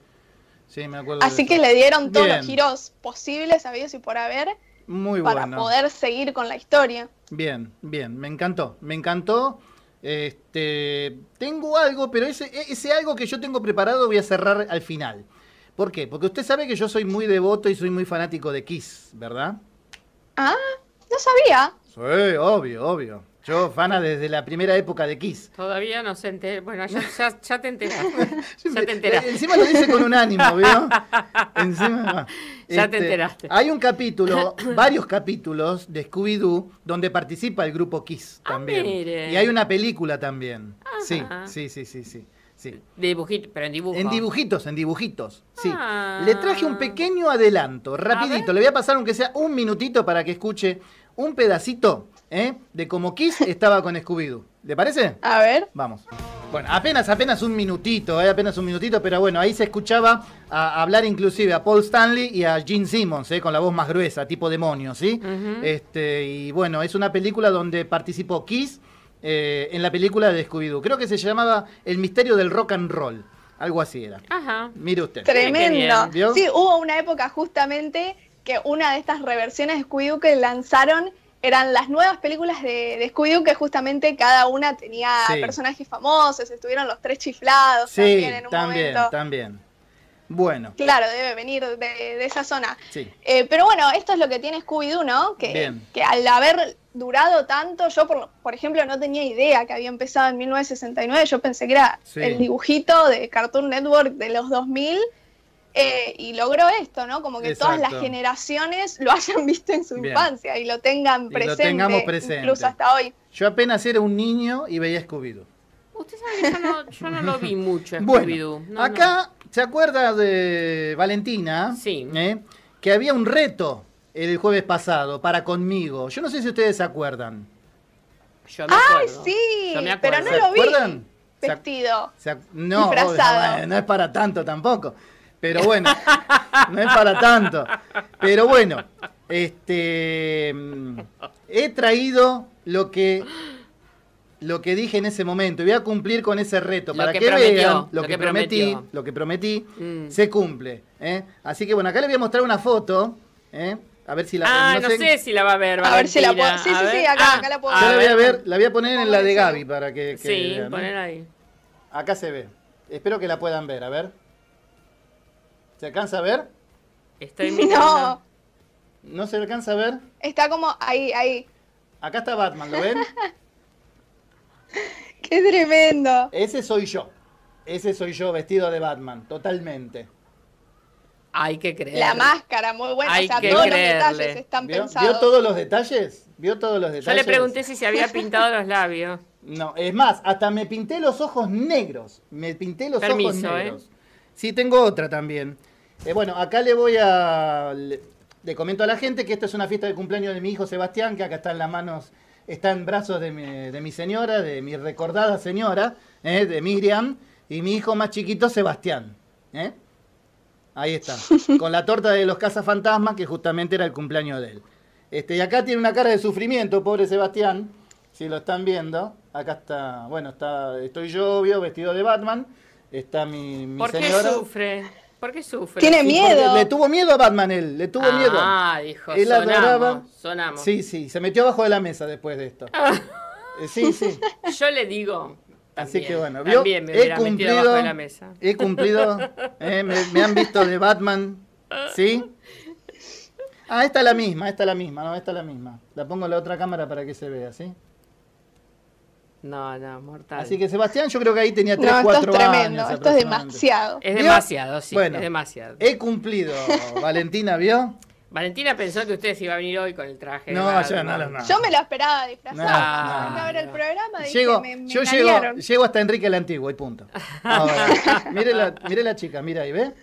Así 1.21 1.45
que 1.45 1.59
le 1.59 1.73
dieron 1.73 2.11
todos 2.11 2.27
los 2.27 2.45
giros 2.45 2.93
posibles, 3.01 3.65
habidos 3.65 3.93
y 3.93 3.99
por 3.99 4.17
haber. 4.17 4.49
Muy 4.87 5.21
para 5.21 5.47
poder 5.47 5.89
seguir 5.89 6.31
con 6.33 6.47
la 6.47 6.55
historia. 6.55 7.09
Bien, 7.31 7.73
bien, 7.81 8.17
me 8.17 8.27
encantó, 8.27 8.77
me 8.81 8.93
encantó. 8.93 9.59
Este, 10.01 11.17
tengo 11.39 11.77
algo, 11.77 12.11
pero 12.11 12.27
ese, 12.27 12.51
ese 12.69 12.91
algo 12.91 13.15
que 13.15 13.25
yo 13.25 13.39
tengo 13.39 13.61
preparado 13.61 14.05
voy 14.05 14.19
a 14.19 14.23
cerrar 14.23 14.67
al 14.69 14.81
final. 14.81 15.25
¿Por 15.75 15.91
qué? 15.91 16.07
Porque 16.07 16.27
usted 16.27 16.43
sabe 16.43 16.67
que 16.67 16.75
yo 16.75 16.87
soy 16.87 17.05
muy 17.05 17.25
devoto 17.25 17.69
y 17.69 17.75
soy 17.75 17.89
muy 17.89 18.05
fanático 18.05 18.51
de 18.51 18.63
Kiss, 18.63 19.09
¿verdad? 19.13 19.55
Ah, 20.37 20.55
no 21.09 21.17
sabía. 21.17 21.73
Sí, 21.93 22.37
obvio, 22.37 22.87
obvio. 22.87 23.23
Yo, 23.45 23.69
fana 23.69 24.01
desde 24.01 24.27
la 24.27 24.43
primera 24.43 24.75
época 24.75 25.05
de 25.05 25.19
Kiss. 25.19 25.51
Todavía 25.55 26.01
no 26.01 26.15
se 26.15 26.29
entera. 26.29 26.61
Bueno, 26.61 26.83
ya, 27.17 27.39
ya, 27.39 27.61
te 27.61 27.67
enteraste. 27.67 28.27
ya 28.73 28.85
te 28.85 28.91
enteraste. 28.91 29.29
Encima 29.33 29.55
lo 29.55 29.65
dice 29.65 29.87
con 29.87 30.03
un 30.03 30.15
ánimo, 30.15 30.55
¿vio? 30.55 30.89
Encima. 31.55 32.25
Ya 32.67 32.89
te 32.89 32.97
este, 32.97 32.97
enteraste. 32.97 33.47
Hay 33.51 33.69
un 33.69 33.77
capítulo, 33.77 34.55
varios 34.75 35.05
capítulos 35.05 35.93
de 35.93 36.09
Scooby-Doo 36.09 36.71
donde 36.83 37.11
participa 37.11 37.65
el 37.65 37.71
grupo 37.71 38.03
Kiss 38.03 38.41
ah, 38.45 38.53
también. 38.53 38.83
Y 38.85 39.35
hay 39.35 39.47
una 39.47 39.67
película 39.67 40.19
también. 40.19 40.73
Sí, 41.03 41.21
sí, 41.45 41.69
sí, 41.69 41.85
sí, 41.85 42.03
sí. 42.03 42.25
Sí. 42.55 42.79
Dibujitos, 42.95 43.51
pero 43.53 43.65
en 43.65 43.73
dibujos. 43.73 43.99
En 43.99 44.09
dibujitos, 44.09 44.65
en 44.65 44.75
dibujitos. 44.75 45.43
Sí. 45.53 45.69
Ah. 45.71 46.21
Le 46.25 46.35
traje 46.35 46.65
un 46.65 46.77
pequeño 46.77 47.29
adelanto, 47.29 47.97
rapidito. 47.97 48.53
Le 48.53 48.61
voy 48.61 48.67
a 48.67 48.73
pasar 48.73 48.95
aunque 48.95 49.13
sea 49.13 49.31
un 49.35 49.53
minutito 49.53 50.05
para 50.05 50.23
que 50.23 50.31
escuche 50.31 50.79
un 51.17 51.35
pedacito 51.35 52.09
¿eh? 52.29 52.53
de 52.73 52.87
cómo 52.87 53.15
Kiss 53.15 53.41
estaba 53.41 53.81
con 53.81 53.95
Scooby-Doo. 53.95 54.43
¿Le 54.63 54.75
parece? 54.75 55.15
A 55.21 55.39
ver. 55.39 55.69
Vamos. 55.73 56.01
Bueno, 56.51 56.69
apenas, 56.71 57.09
apenas 57.09 57.41
un 57.41 57.55
minutito, 57.55 58.21
¿eh? 58.21 58.29
apenas 58.29 58.57
un 58.57 58.65
minutito, 58.65 59.01
pero 59.01 59.19
bueno, 59.19 59.39
ahí 59.39 59.53
se 59.53 59.65
escuchaba 59.65 60.25
a, 60.49 60.81
hablar 60.81 61.03
inclusive 61.03 61.53
a 61.53 61.63
Paul 61.63 61.81
Stanley 61.81 62.29
y 62.33 62.45
a 62.45 62.63
Gene 62.65 62.85
Simmons, 62.85 63.29
¿eh? 63.31 63.41
con 63.41 63.51
la 63.51 63.59
voz 63.59 63.73
más 63.73 63.87
gruesa, 63.87 64.25
tipo 64.25 64.49
demonio, 64.49 64.95
¿sí? 64.95 65.19
este, 65.61 66.23
y 66.23 66.51
bueno, 66.51 66.81
es 66.81 66.95
una 66.95 67.11
película 67.11 67.49
donde 67.49 67.83
participó 67.83 68.45
Kiss 68.45 68.79
eh, 69.21 69.69
en 69.71 69.81
la 69.81 69.91
película 69.91 70.31
de 70.31 70.47
Scooby-Doo. 70.47 70.81
Creo 70.81 70.97
que 70.97 71.07
se 71.07 71.17
llamaba 71.17 71.65
El 71.83 71.97
misterio 71.97 72.35
del 72.35 72.51
rock 72.51 72.73
and 72.73 72.91
roll. 72.91 73.25
Algo 73.57 73.81
así 73.81 74.03
era. 74.03 74.21
Ajá. 74.29 74.69
Mire 74.75 75.01
usted. 75.01 75.23
Tremendo. 75.23 76.11
Sí, 76.33 76.47
hubo 76.53 76.77
una 76.77 76.99
época 76.99 77.29
justamente 77.29 78.15
que 78.43 78.59
una 78.63 78.93
de 78.93 78.99
estas 78.99 79.21
reversiones 79.21 79.77
de 79.77 79.85
Scooby-Doo 79.85 80.19
que 80.19 80.35
lanzaron 80.35 81.11
eran 81.41 81.73
las 81.73 81.89
nuevas 81.89 82.17
películas 82.17 82.61
de, 82.61 82.97
de 82.97 83.13
Scooby-Doo 83.13 83.43
que 83.43 83.53
justamente 83.53 84.15
cada 84.15 84.47
una 84.47 84.75
tenía 84.77 85.11
personajes 85.39 85.87
famosos, 85.87 86.49
estuvieron 86.49 86.87
los 86.87 87.01
tres 87.01 87.19
chiflados 87.19 87.93
también 87.93 88.33
en 88.33 88.45
un 88.45 88.51
también, 88.51 88.95
También, 89.11 89.59
Bueno. 90.27 90.73
Claro, 90.75 91.07
debe 91.07 91.35
venir 91.35 91.63
de, 91.77 92.25
esa 92.25 92.43
zona. 92.43 92.77
Sí. 92.89 93.11
Eh, 93.23 93.45
pero 93.45 93.65
bueno, 93.65 93.91
esto 93.91 94.13
es 94.13 94.19
lo 94.19 94.27
que 94.27 94.39
tiene 94.39 94.61
Scooby-Doo, 94.61 95.03
¿no? 95.03 95.35
Que, 95.37 95.73
que 95.93 96.03
al 96.03 96.25
haber 96.27 96.77
durado 96.93 97.45
tanto, 97.45 97.89
yo 97.89 98.07
por, 98.07 98.29
por, 98.41 98.55
ejemplo 98.55 98.83
no 98.85 98.99
tenía 98.99 99.23
idea 99.23 99.65
que 99.65 99.73
había 99.73 99.89
empezado 99.89 100.29
en 100.29 100.37
1969, 100.37 101.25
yo 101.25 101.39
pensé 101.39 101.67
que 101.67 101.73
era 101.73 101.99
el 102.15 102.37
dibujito 102.37 103.07
de 103.09 103.29
Cartoon 103.29 103.69
Network 103.69 104.13
de 104.13 104.29
los 104.29 104.49
2000 104.49 104.99
eh, 105.77 106.15
y 106.17 106.33
logró 106.33 106.69
esto, 106.81 107.05
¿no? 107.05 107.21
Como 107.21 107.41
que 107.41 107.53
todas 107.53 107.79
las 107.79 107.91
generaciones 107.99 108.97
lo 109.01 109.11
hayan 109.11 109.45
visto 109.45 109.73
en 109.73 109.83
su 109.83 109.97
infancia 109.97 110.57
y 110.57 110.63
lo 110.63 110.79
tengan 110.79 111.29
presente, 111.29 111.63
lo 111.63 111.69
tengamos 111.69 112.03
presente, 112.03 112.39
incluso 112.39 112.65
hasta 112.65 112.93
hoy. 112.95 113.13
Yo 113.33 113.45
apenas 113.45 113.85
era 113.85 113.99
un 113.99 114.15
niño 114.15 114.69
y 114.69 114.79
veía 114.79 115.05
Scooby-Doo. 115.05 115.45
Usted 115.93 116.17
sabe 116.17 116.53
que 116.89 116.93
yo 116.95 117.09
no, 117.09 117.21
lo 117.33 117.39
vi 117.39 117.55
mucho, 117.57 117.97
Scooby-Doo. 117.99 118.79
acá, 118.79 119.31
¿se 119.51 119.61
acuerda 119.61 120.13
de 120.13 120.95
Valentina? 120.97 121.75
Sí. 121.75 122.07
¿Eh? 122.15 122.37
Que 122.79 122.93
había 122.93 123.13
un 123.13 123.25
reto 123.25 123.83
el 124.13 124.37
jueves 124.37 124.63
pasado 124.63 125.19
para 125.19 125.43
conmigo. 125.43 126.07
Yo 126.07 126.21
no 126.21 126.29
sé 126.29 126.41
si 126.41 126.47
ustedes 126.47 126.77
se 126.77 126.83
acuerdan. 126.83 127.45
Yo 128.47 128.65
me 128.65 128.73
¡Ay, 128.73 129.07
sí! 129.25 129.73
pero 130.01 130.19
no 130.19 130.31
lo 130.31 130.53
vi. 130.53 130.61
acuerdan? 130.61 131.05
Vestido. 131.41 132.13
no, 132.53 132.91
no 133.67 133.77
es 133.77 133.83
para 133.83 134.11
tanto 134.13 134.45
tampoco. 134.45 134.95
Pero 135.45 135.63
bueno, 135.63 135.91
no 136.71 136.81
es 136.81 136.87
para 136.87 137.19
tanto. 137.19 137.67
Pero 138.19 138.47
bueno, 138.47 138.83
este 139.29 140.49
he 141.47 141.69
traído 141.69 142.47
lo 142.65 142.89
que 142.89 143.23
lo 144.39 144.63
que 144.63 144.73
dije 144.73 144.97
en 144.97 145.05
ese 145.05 145.23
momento. 145.23 145.61
Voy 145.61 145.73
a 145.73 145.81
cumplir 145.81 146.23
con 146.23 146.39
ese 146.39 146.59
reto 146.59 146.95
para 146.95 147.13
que, 147.13 147.19
vean 147.19 147.89
lo, 147.91 148.01
que, 148.01 148.17
prometí, 148.17 148.75
lo 148.91 149.03
que 149.03 149.13
prometí 149.13 149.63
mm. 149.77 150.09
se 150.09 150.31
cumple. 150.31 150.81
¿eh? 150.99 151.21
Así 151.43 151.67
que 151.67 151.75
bueno, 151.75 151.91
acá 151.91 151.99
les 151.99 152.09
voy 152.09 152.15
a 152.15 152.19
mostrar 152.19 152.41
una 152.41 152.57
foto. 152.57 153.15
¿eh? 153.51 153.77
A 154.07 154.15
ver 154.15 154.25
si 154.25 154.39
la 154.39 154.47
Ah, 154.47 154.79
no, 154.79 154.89
sé, 154.89 155.19
si 155.19 155.31
la 155.31 155.43
va 155.43 155.53
a 155.53 155.57
ver. 155.57 155.85
A 155.85 155.95
ver 155.95 156.07
si 156.07 156.21
la 156.21 156.33
puedo. 156.33 156.57
Sí, 156.57 156.71
sí, 156.71 156.85
sí, 156.91 157.05
acá, 157.05 157.37
acá 157.37 157.49
la 157.49 157.61
puedo 157.61 157.75
ver. 157.75 157.83
la 157.87 157.95
voy 157.95 158.05
a 158.05 158.15
ver, 158.15 158.41
la 158.45 158.55
voy 158.55 158.65
a 158.65 158.73
poner 158.73 158.99
en 158.99 159.11
la 159.11 159.21
de 159.21 159.33
Gaby 159.35 159.65
para 159.65 159.93
que, 159.93 160.17
Sí, 160.17 160.57
poner 160.71 160.97
ahí. 160.97 161.27
Acá 161.91 162.15
se 162.15 162.31
ve. 162.31 162.47
Espero 162.89 163.19
que 163.19 163.27
la 163.27 163.37
puedan 163.37 163.67
ver, 163.67 163.83
a 163.83 163.89
ver. 163.89 164.24
¿Se 165.77 165.87
alcanza 165.87 166.19
a 166.19 166.21
ver? 166.21 166.49
Estoy 167.19 167.51
mirando. 167.51 167.85
No. 167.85 168.21
¿No 169.03 169.27
se 169.27 169.37
alcanza 169.37 169.73
a 169.73 169.75
ver? 169.75 169.99
Está 170.19 170.49
como 170.49 170.75
ahí, 170.79 171.11
ahí. 171.13 171.45
Acá 172.01 172.19
está 172.19 172.35
Batman, 172.35 172.71
¿lo 172.71 172.81
ven? 172.81 172.97
¡Qué 175.21 175.41
tremendo! 175.41 176.29
Ese 176.31 176.63
soy 176.63 176.85
yo. 176.85 177.09
Ese 177.65 177.93
soy 177.93 178.13
yo 178.13 178.31
vestido 178.31 178.69
de 178.69 178.79
Batman, 178.79 179.27
totalmente. 179.27 180.07
Hay 181.37 181.57
que 181.57 181.75
creer. 181.75 181.99
La 181.99 182.13
máscara, 182.13 182.73
muy 182.73 182.93
buena. 182.93 183.11
o 183.11 183.23
sea, 183.23 183.41
todos 183.41 183.67
los 183.67 183.75
detalles 183.75 184.35
están 184.37 184.67
pensados. 184.67 185.09
¿Vio 185.09 185.19
todos 185.19 185.43
los 185.43 185.55
detalles? 185.55 186.29
¿Vio 186.37 186.59
todos 186.59 186.79
los 186.79 186.91
detalles? 186.91 187.05
Yo 187.05 187.13
le 187.13 187.23
pregunté 187.23 187.63
si 187.63 187.75
se 187.75 187.85
había 187.85 188.07
pintado 188.07 188.57
los 188.57 188.67
labios. 188.67 189.19
No, 189.45 189.75
es 189.77 189.93
más, 189.93 190.21
hasta 190.23 190.49
me 190.49 190.65
pinté 190.65 190.99
los 190.99 191.21
ojos 191.21 191.51
negros. 191.51 192.23
Me 192.31 192.55
pinté 192.55 192.89
los 192.89 193.03
ojos 193.03 193.43
¿eh? 193.43 193.73
Sí, 194.35 194.53
tengo 194.53 194.81
otra 194.81 195.09
también. 195.09 195.57
Eh, 196.05 196.13
bueno, 196.13 196.35
acá 196.35 196.61
le 196.61 196.73
voy 196.73 196.97
a. 196.97 197.73
Le, 197.73 198.55
comento 198.55 198.83
a 198.83 198.87
la 198.87 198.97
gente 198.97 199.25
que 199.25 199.33
esto 199.33 199.47
es 199.47 199.53
una 199.53 199.67
fiesta 199.67 199.87
de 199.87 199.95
cumpleaños 199.95 200.35
de 200.35 200.41
mi 200.41 200.51
hijo 200.51 200.67
Sebastián, 200.67 201.15
que 201.15 201.23
acá 201.23 201.37
está 201.37 201.51
en 201.51 201.57
las 201.57 201.69
manos, 201.69 202.11
está 202.45 202.71
en 202.71 202.85
brazos 202.85 203.19
de 203.19 203.31
mi, 203.31 203.91
señora, 203.91 204.41
de 204.41 204.61
mi 204.61 204.77
recordada 204.77 205.39
señora, 205.39 205.95
eh, 206.23 206.45
de 206.45 206.61
Miriam, 206.61 207.17
y 207.49 207.63
mi 207.63 207.75
hijo 207.75 207.95
más 207.95 208.11
chiquito, 208.11 208.49
Sebastián. 208.49 209.15
Ahí 210.75 210.93
está. 210.93 211.15
Con 211.57 211.71
la 211.71 211.85
torta 211.85 212.11
de 212.11 212.25
los 212.25 212.37
cazafantasmas, 212.37 213.15
que 213.15 213.25
justamente 213.25 213.75
era 213.75 213.85
el 213.85 213.93
cumpleaños 213.93 214.41
de 214.41 214.51
él. 214.51 214.61
Este, 215.09 215.37
y 215.37 215.41
acá 215.41 215.63
tiene 215.63 215.79
una 215.79 215.93
cara 215.93 216.09
de 216.09 216.17
sufrimiento, 216.17 216.83
pobre 216.83 217.07
Sebastián. 217.07 217.69
Si 218.11 218.27
lo 218.27 218.37
están 218.37 218.65
viendo. 218.65 219.15
Acá 219.33 219.53
está, 219.53 220.07
bueno, 220.07 220.29
está, 220.29 220.79
estoy 220.81 221.09
yo, 221.09 221.41
vestido 221.61 221.93
de 221.93 222.03
Batman. 222.03 222.45
Está 222.95 223.25
mi, 223.25 223.67
mi 223.67 223.77
¿Por 223.77 223.91
qué 223.91 224.09
sufre? 224.09 224.85
¿Por 225.19 225.31
qué 225.33 225.43
sufre? 225.43 225.81
Tiene 225.81 226.01
miedo. 226.03 226.55
Le 226.55 226.65
tuvo 226.65 226.87
miedo 226.87 227.11
a 227.11 227.17
Batman 227.17 227.51
él, 227.51 227.77
le 227.77 227.89
tuvo 227.89 228.09
miedo. 228.13 228.33
Ah, 228.35 228.79
dijo, 228.81 229.11
él 229.11 229.27
sonamos, 229.27 230.11
sonamos. 230.11 230.61
Sí, 230.61 230.81
sí, 230.81 231.09
se 231.09 231.19
metió 231.19 231.43
abajo 231.43 231.63
de 231.63 231.69
la 231.69 231.81
mesa 231.81 232.05
después 232.05 232.37
de 232.37 232.45
esto. 232.45 232.67
Eh, 233.61 233.67
sí, 233.67 233.91
sí. 233.91 234.19
Yo 234.59 234.69
le 234.71 234.85
digo, 234.85 235.37
Así 235.75 236.01
que 236.01 236.15
bueno, 236.15 236.43
¿vio? 236.43 236.63
he 236.65 237.15
cumplido, 237.15 237.81
la 237.81 237.93
mesa. 237.93 238.33
He 238.39 238.55
cumplido, 238.55 239.17
eh, 239.59 239.83
me, 239.83 240.23
han 240.23 240.33
visto 240.33 240.65
de 240.65 240.77
Batman, 240.77 241.45
¿sí? 241.93 242.23
Ah, 243.67 243.83
esta 243.83 243.99
es 243.99 244.05
la 244.05 244.13
misma, 244.13 244.47
esta 244.47 244.63
es 244.63 244.67
la 244.67 244.75
misma, 244.75 245.03
no, 245.03 245.15
esta 245.15 245.31
es 245.31 245.35
la 245.35 245.43
misma. 245.43 245.79
La 245.95 246.07
pongo 246.07 246.25
en 246.25 246.31
la 246.31 246.37
otra 246.37 246.57
cámara 246.57 246.87
para 246.87 247.05
que 247.05 247.13
se 247.13 247.29
vea, 247.29 247.51
¿sí? 247.51 247.73
No, 249.45 249.77
no, 249.77 250.01
mortal. 250.01 250.39
Así 250.39 250.57
que 250.57 250.67
Sebastián, 250.67 251.07
yo 251.07 251.19
creo 251.19 251.31
que 251.35 251.39
ahí 251.39 251.51
tenía 251.51 251.77
3, 251.77 251.91
no, 251.91 252.01
4 252.01 252.19
esto 252.19 252.31
es 252.31 252.37
tremendo, 252.37 252.89
Esto 252.89 253.09
es 253.09 253.15
demasiado. 253.15 253.99
Es 254.01 254.15
demasiado, 254.15 254.81
sí, 254.81 254.95
bueno, 254.95 255.17
es 255.17 255.21
demasiado. 255.21 255.75
He 255.79 255.99
cumplido, 255.99 256.55
Valentina, 257.01 257.55
¿vio? 257.55 257.93
Valentina 258.31 258.75
pensó 258.75 259.05
que 259.05 259.13
usted 259.13 259.35
se 259.35 259.43
iba 259.43 259.53
a 259.53 259.57
venir 259.57 259.77
hoy 259.77 259.93
con 259.93 260.07
el 260.07 260.17
traje. 260.17 260.51
No, 260.51 260.81
yo 260.89 261.03
no, 261.03 261.17
no, 261.29 261.45
Yo 261.45 261.59
me 261.59 261.69
lo 261.69 261.77
esperaba 261.77 262.25
disfrazado. 262.25 262.67
No, 262.67 263.39
a 263.39 263.45
ver 263.45 263.55
el 263.57 263.69
programa 263.69 264.19
dije, 264.23 264.39
llego, 264.39 264.63
Yo 264.87 265.03
llego, 265.03 265.53
llego, 265.53 265.83
hasta 265.83 266.01
Enrique 266.01 266.25
el 266.25 266.33
Antiguo 266.33 266.71
y 266.71 266.73
punto. 266.73 267.05
Ahora, 267.43 267.85
mire, 268.31 268.51
la, 268.51 268.73
mire 268.89 269.03
la 269.03 269.15
chica, 269.15 269.43
mira 269.43 269.61
ahí, 269.61 269.71
¿ve? 269.71 269.93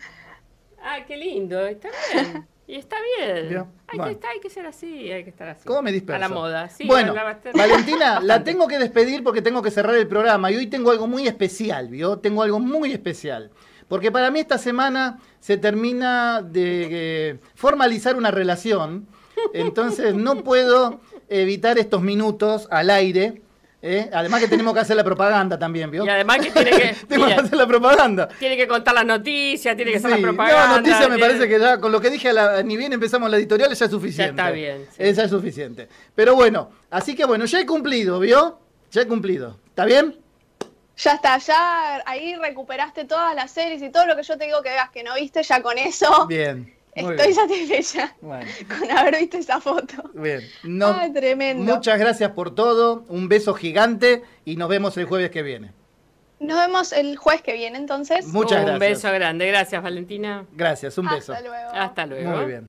Ah, 0.81 0.99
qué 1.05 1.17
lindo, 1.17 1.67
está 1.67 1.89
bien. 2.15 2.47
Y 2.67 2.77
está 2.77 2.97
bien. 3.19 3.67
Hay, 3.89 3.99
que 3.99 4.11
estar, 4.11 4.31
hay, 4.31 4.41
que, 4.41 4.51
ser 4.51 4.67
así, 4.67 5.11
hay 5.11 5.25
que 5.25 5.31
estar 5.31 5.49
así. 5.49 5.67
¿Cómo 5.67 5.83
me 5.83 5.93
disperso? 5.93 6.25
A 6.25 6.29
la 6.29 6.35
moda. 6.35 6.69
Sí, 6.69 6.87
bueno, 6.87 7.15
Valentina, 7.55 8.21
la 8.23 8.45
tengo 8.45 8.69
que 8.69 8.79
despedir 8.79 9.23
porque 9.25 9.43
tengo 9.43 9.63
que 9.63 9.71
cerrar 9.71 9.97
el 9.97 10.07
programa. 10.07 10.51
Y 10.51 10.57
hoy 10.57 10.67
tengo 10.69 10.91
algo 10.91 11.07
muy 11.07 11.27
especial, 11.27 11.89
¿vio? 11.89 12.19
Tengo 12.19 12.43
algo 12.43 12.61
muy 12.61 12.93
especial. 12.93 13.51
Porque 13.89 14.11
para 14.11 14.31
mí 14.31 14.41
esta 14.41 14.59
semana 14.59 15.19
se 15.41 15.59
termina 15.59 16.41
de 16.41 16.89
eh, 16.91 17.39
formalizar 17.55 18.17
una 18.17 18.31
relación. 18.31 19.07
Entonces 19.53 20.15
no 20.15 20.37
puedo 20.45 21.01
evitar 21.29 21.79
estos 21.79 22.01
minutos 22.01 22.69
al 22.71 22.91
aire 22.91 23.43
¿Eh? 23.85 24.09
Además 24.13 24.41
que 24.41 24.47
tenemos 24.47 24.73
que 24.75 24.79
hacer 24.79 24.97
la 24.97 25.03
propaganda 25.03 25.59
también, 25.59 25.91
¿vio? 25.91 26.05
Y 26.05 26.09
además 26.09 26.39
que 26.39 26.53
tiene 26.53 26.71
que... 26.71 26.97
tenemos 27.09 27.29
que 27.29 27.41
hacer 27.41 27.59
la 27.59 27.67
propaganda. 27.67 28.29
Tiene 28.29 28.57
que 28.57 28.69
contar 28.69 28.95
las 28.95 29.05
noticias, 29.05 29.75
tiene 29.75 29.91
que 29.91 29.97
hacer 29.99 30.11
la 30.11 30.19
propaganda. 30.19 30.67
No, 30.69 30.77
noticias 30.77 31.11
me 31.11 31.19
parece 31.19 31.49
que 31.49 31.59
ya 31.59 31.79
con 31.79 31.91
lo 31.91 32.01
que 32.01 32.09
dije, 32.09 32.31
ni 32.65 32.77
bien 32.77 32.93
empezamos 32.93 33.29
la 33.29 33.39
editorial, 33.39 33.75
ya 33.75 33.85
es 33.85 33.91
suficiente. 33.91 34.41
Ya 34.41 34.45
está 34.45 34.51
bien. 34.53 34.87
Esa 34.97 35.25
es 35.25 35.31
suficiente. 35.31 35.89
Pero 36.15 36.37
bueno, 36.37 36.71
así 36.91 37.17
que 37.17 37.25
bueno, 37.25 37.45
ya 37.45 37.59
he 37.59 37.67
cumplido, 37.67 38.21
¿vio? 38.21 38.61
Ya 38.93 39.03
he 39.03 39.07
cumplido. 39.09 39.59
¿Está 39.67 39.85
bien? 39.85 40.17
Ya 40.97 41.15
está, 41.15 41.39
ya 41.39 42.03
ahí 42.07 42.37
recuperaste 42.37 43.05
todas 43.05 43.35
las 43.35 43.51
series 43.51 43.83
y 43.83 43.91
todo 43.91 44.07
lo 44.07 44.15
que 44.15 44.23
yo 44.23 44.39
te 44.39 44.45
digo 44.45 44.63
que 44.63 44.69
veas 44.69 44.91
que 44.91 45.03
no 45.03 45.15
viste, 45.17 45.43
ya 45.43 45.61
con 45.61 45.77
eso. 45.77 46.27
Bien. 46.29 46.73
Estoy 46.95 47.33
satisfecha 47.33 48.15
con 48.21 48.91
haber 48.91 49.19
visto 49.19 49.39
esa 49.39 49.61
foto. 49.61 50.11
Bien. 50.15 50.43
Ay, 50.85 51.13
tremendo. 51.13 51.75
Muchas 51.75 51.99
gracias 51.99 52.33
por 52.33 52.55
todo. 52.55 53.05
Un 53.09 53.29
beso 53.29 53.55
gigante 53.55 54.23
y 54.45 54.57
nos 54.57 54.69
vemos 54.69 54.97
el 54.99 55.07
jueves 55.07 55.31
que 55.31 55.43
viene. 55.43 55.73
Nos 56.39 56.59
vemos 56.59 56.93
el 56.93 57.17
jueves 57.17 57.43
que 57.43 57.55
viene, 57.55 57.79
entonces. 57.79 58.27
Muchas 58.27 58.63
gracias. 58.63 58.75
Un 58.75 58.79
beso 58.81 59.13
grande. 59.13 59.47
Gracias, 59.47 59.83
Valentina. 59.83 60.45
Gracias, 60.53 60.99
un 60.99 61.07
beso. 61.07 61.33
Hasta 61.33 61.49
luego. 61.49 61.71
Hasta 61.73 62.07
luego. 62.07 62.31
Muy 62.31 62.45
bien. 62.47 62.61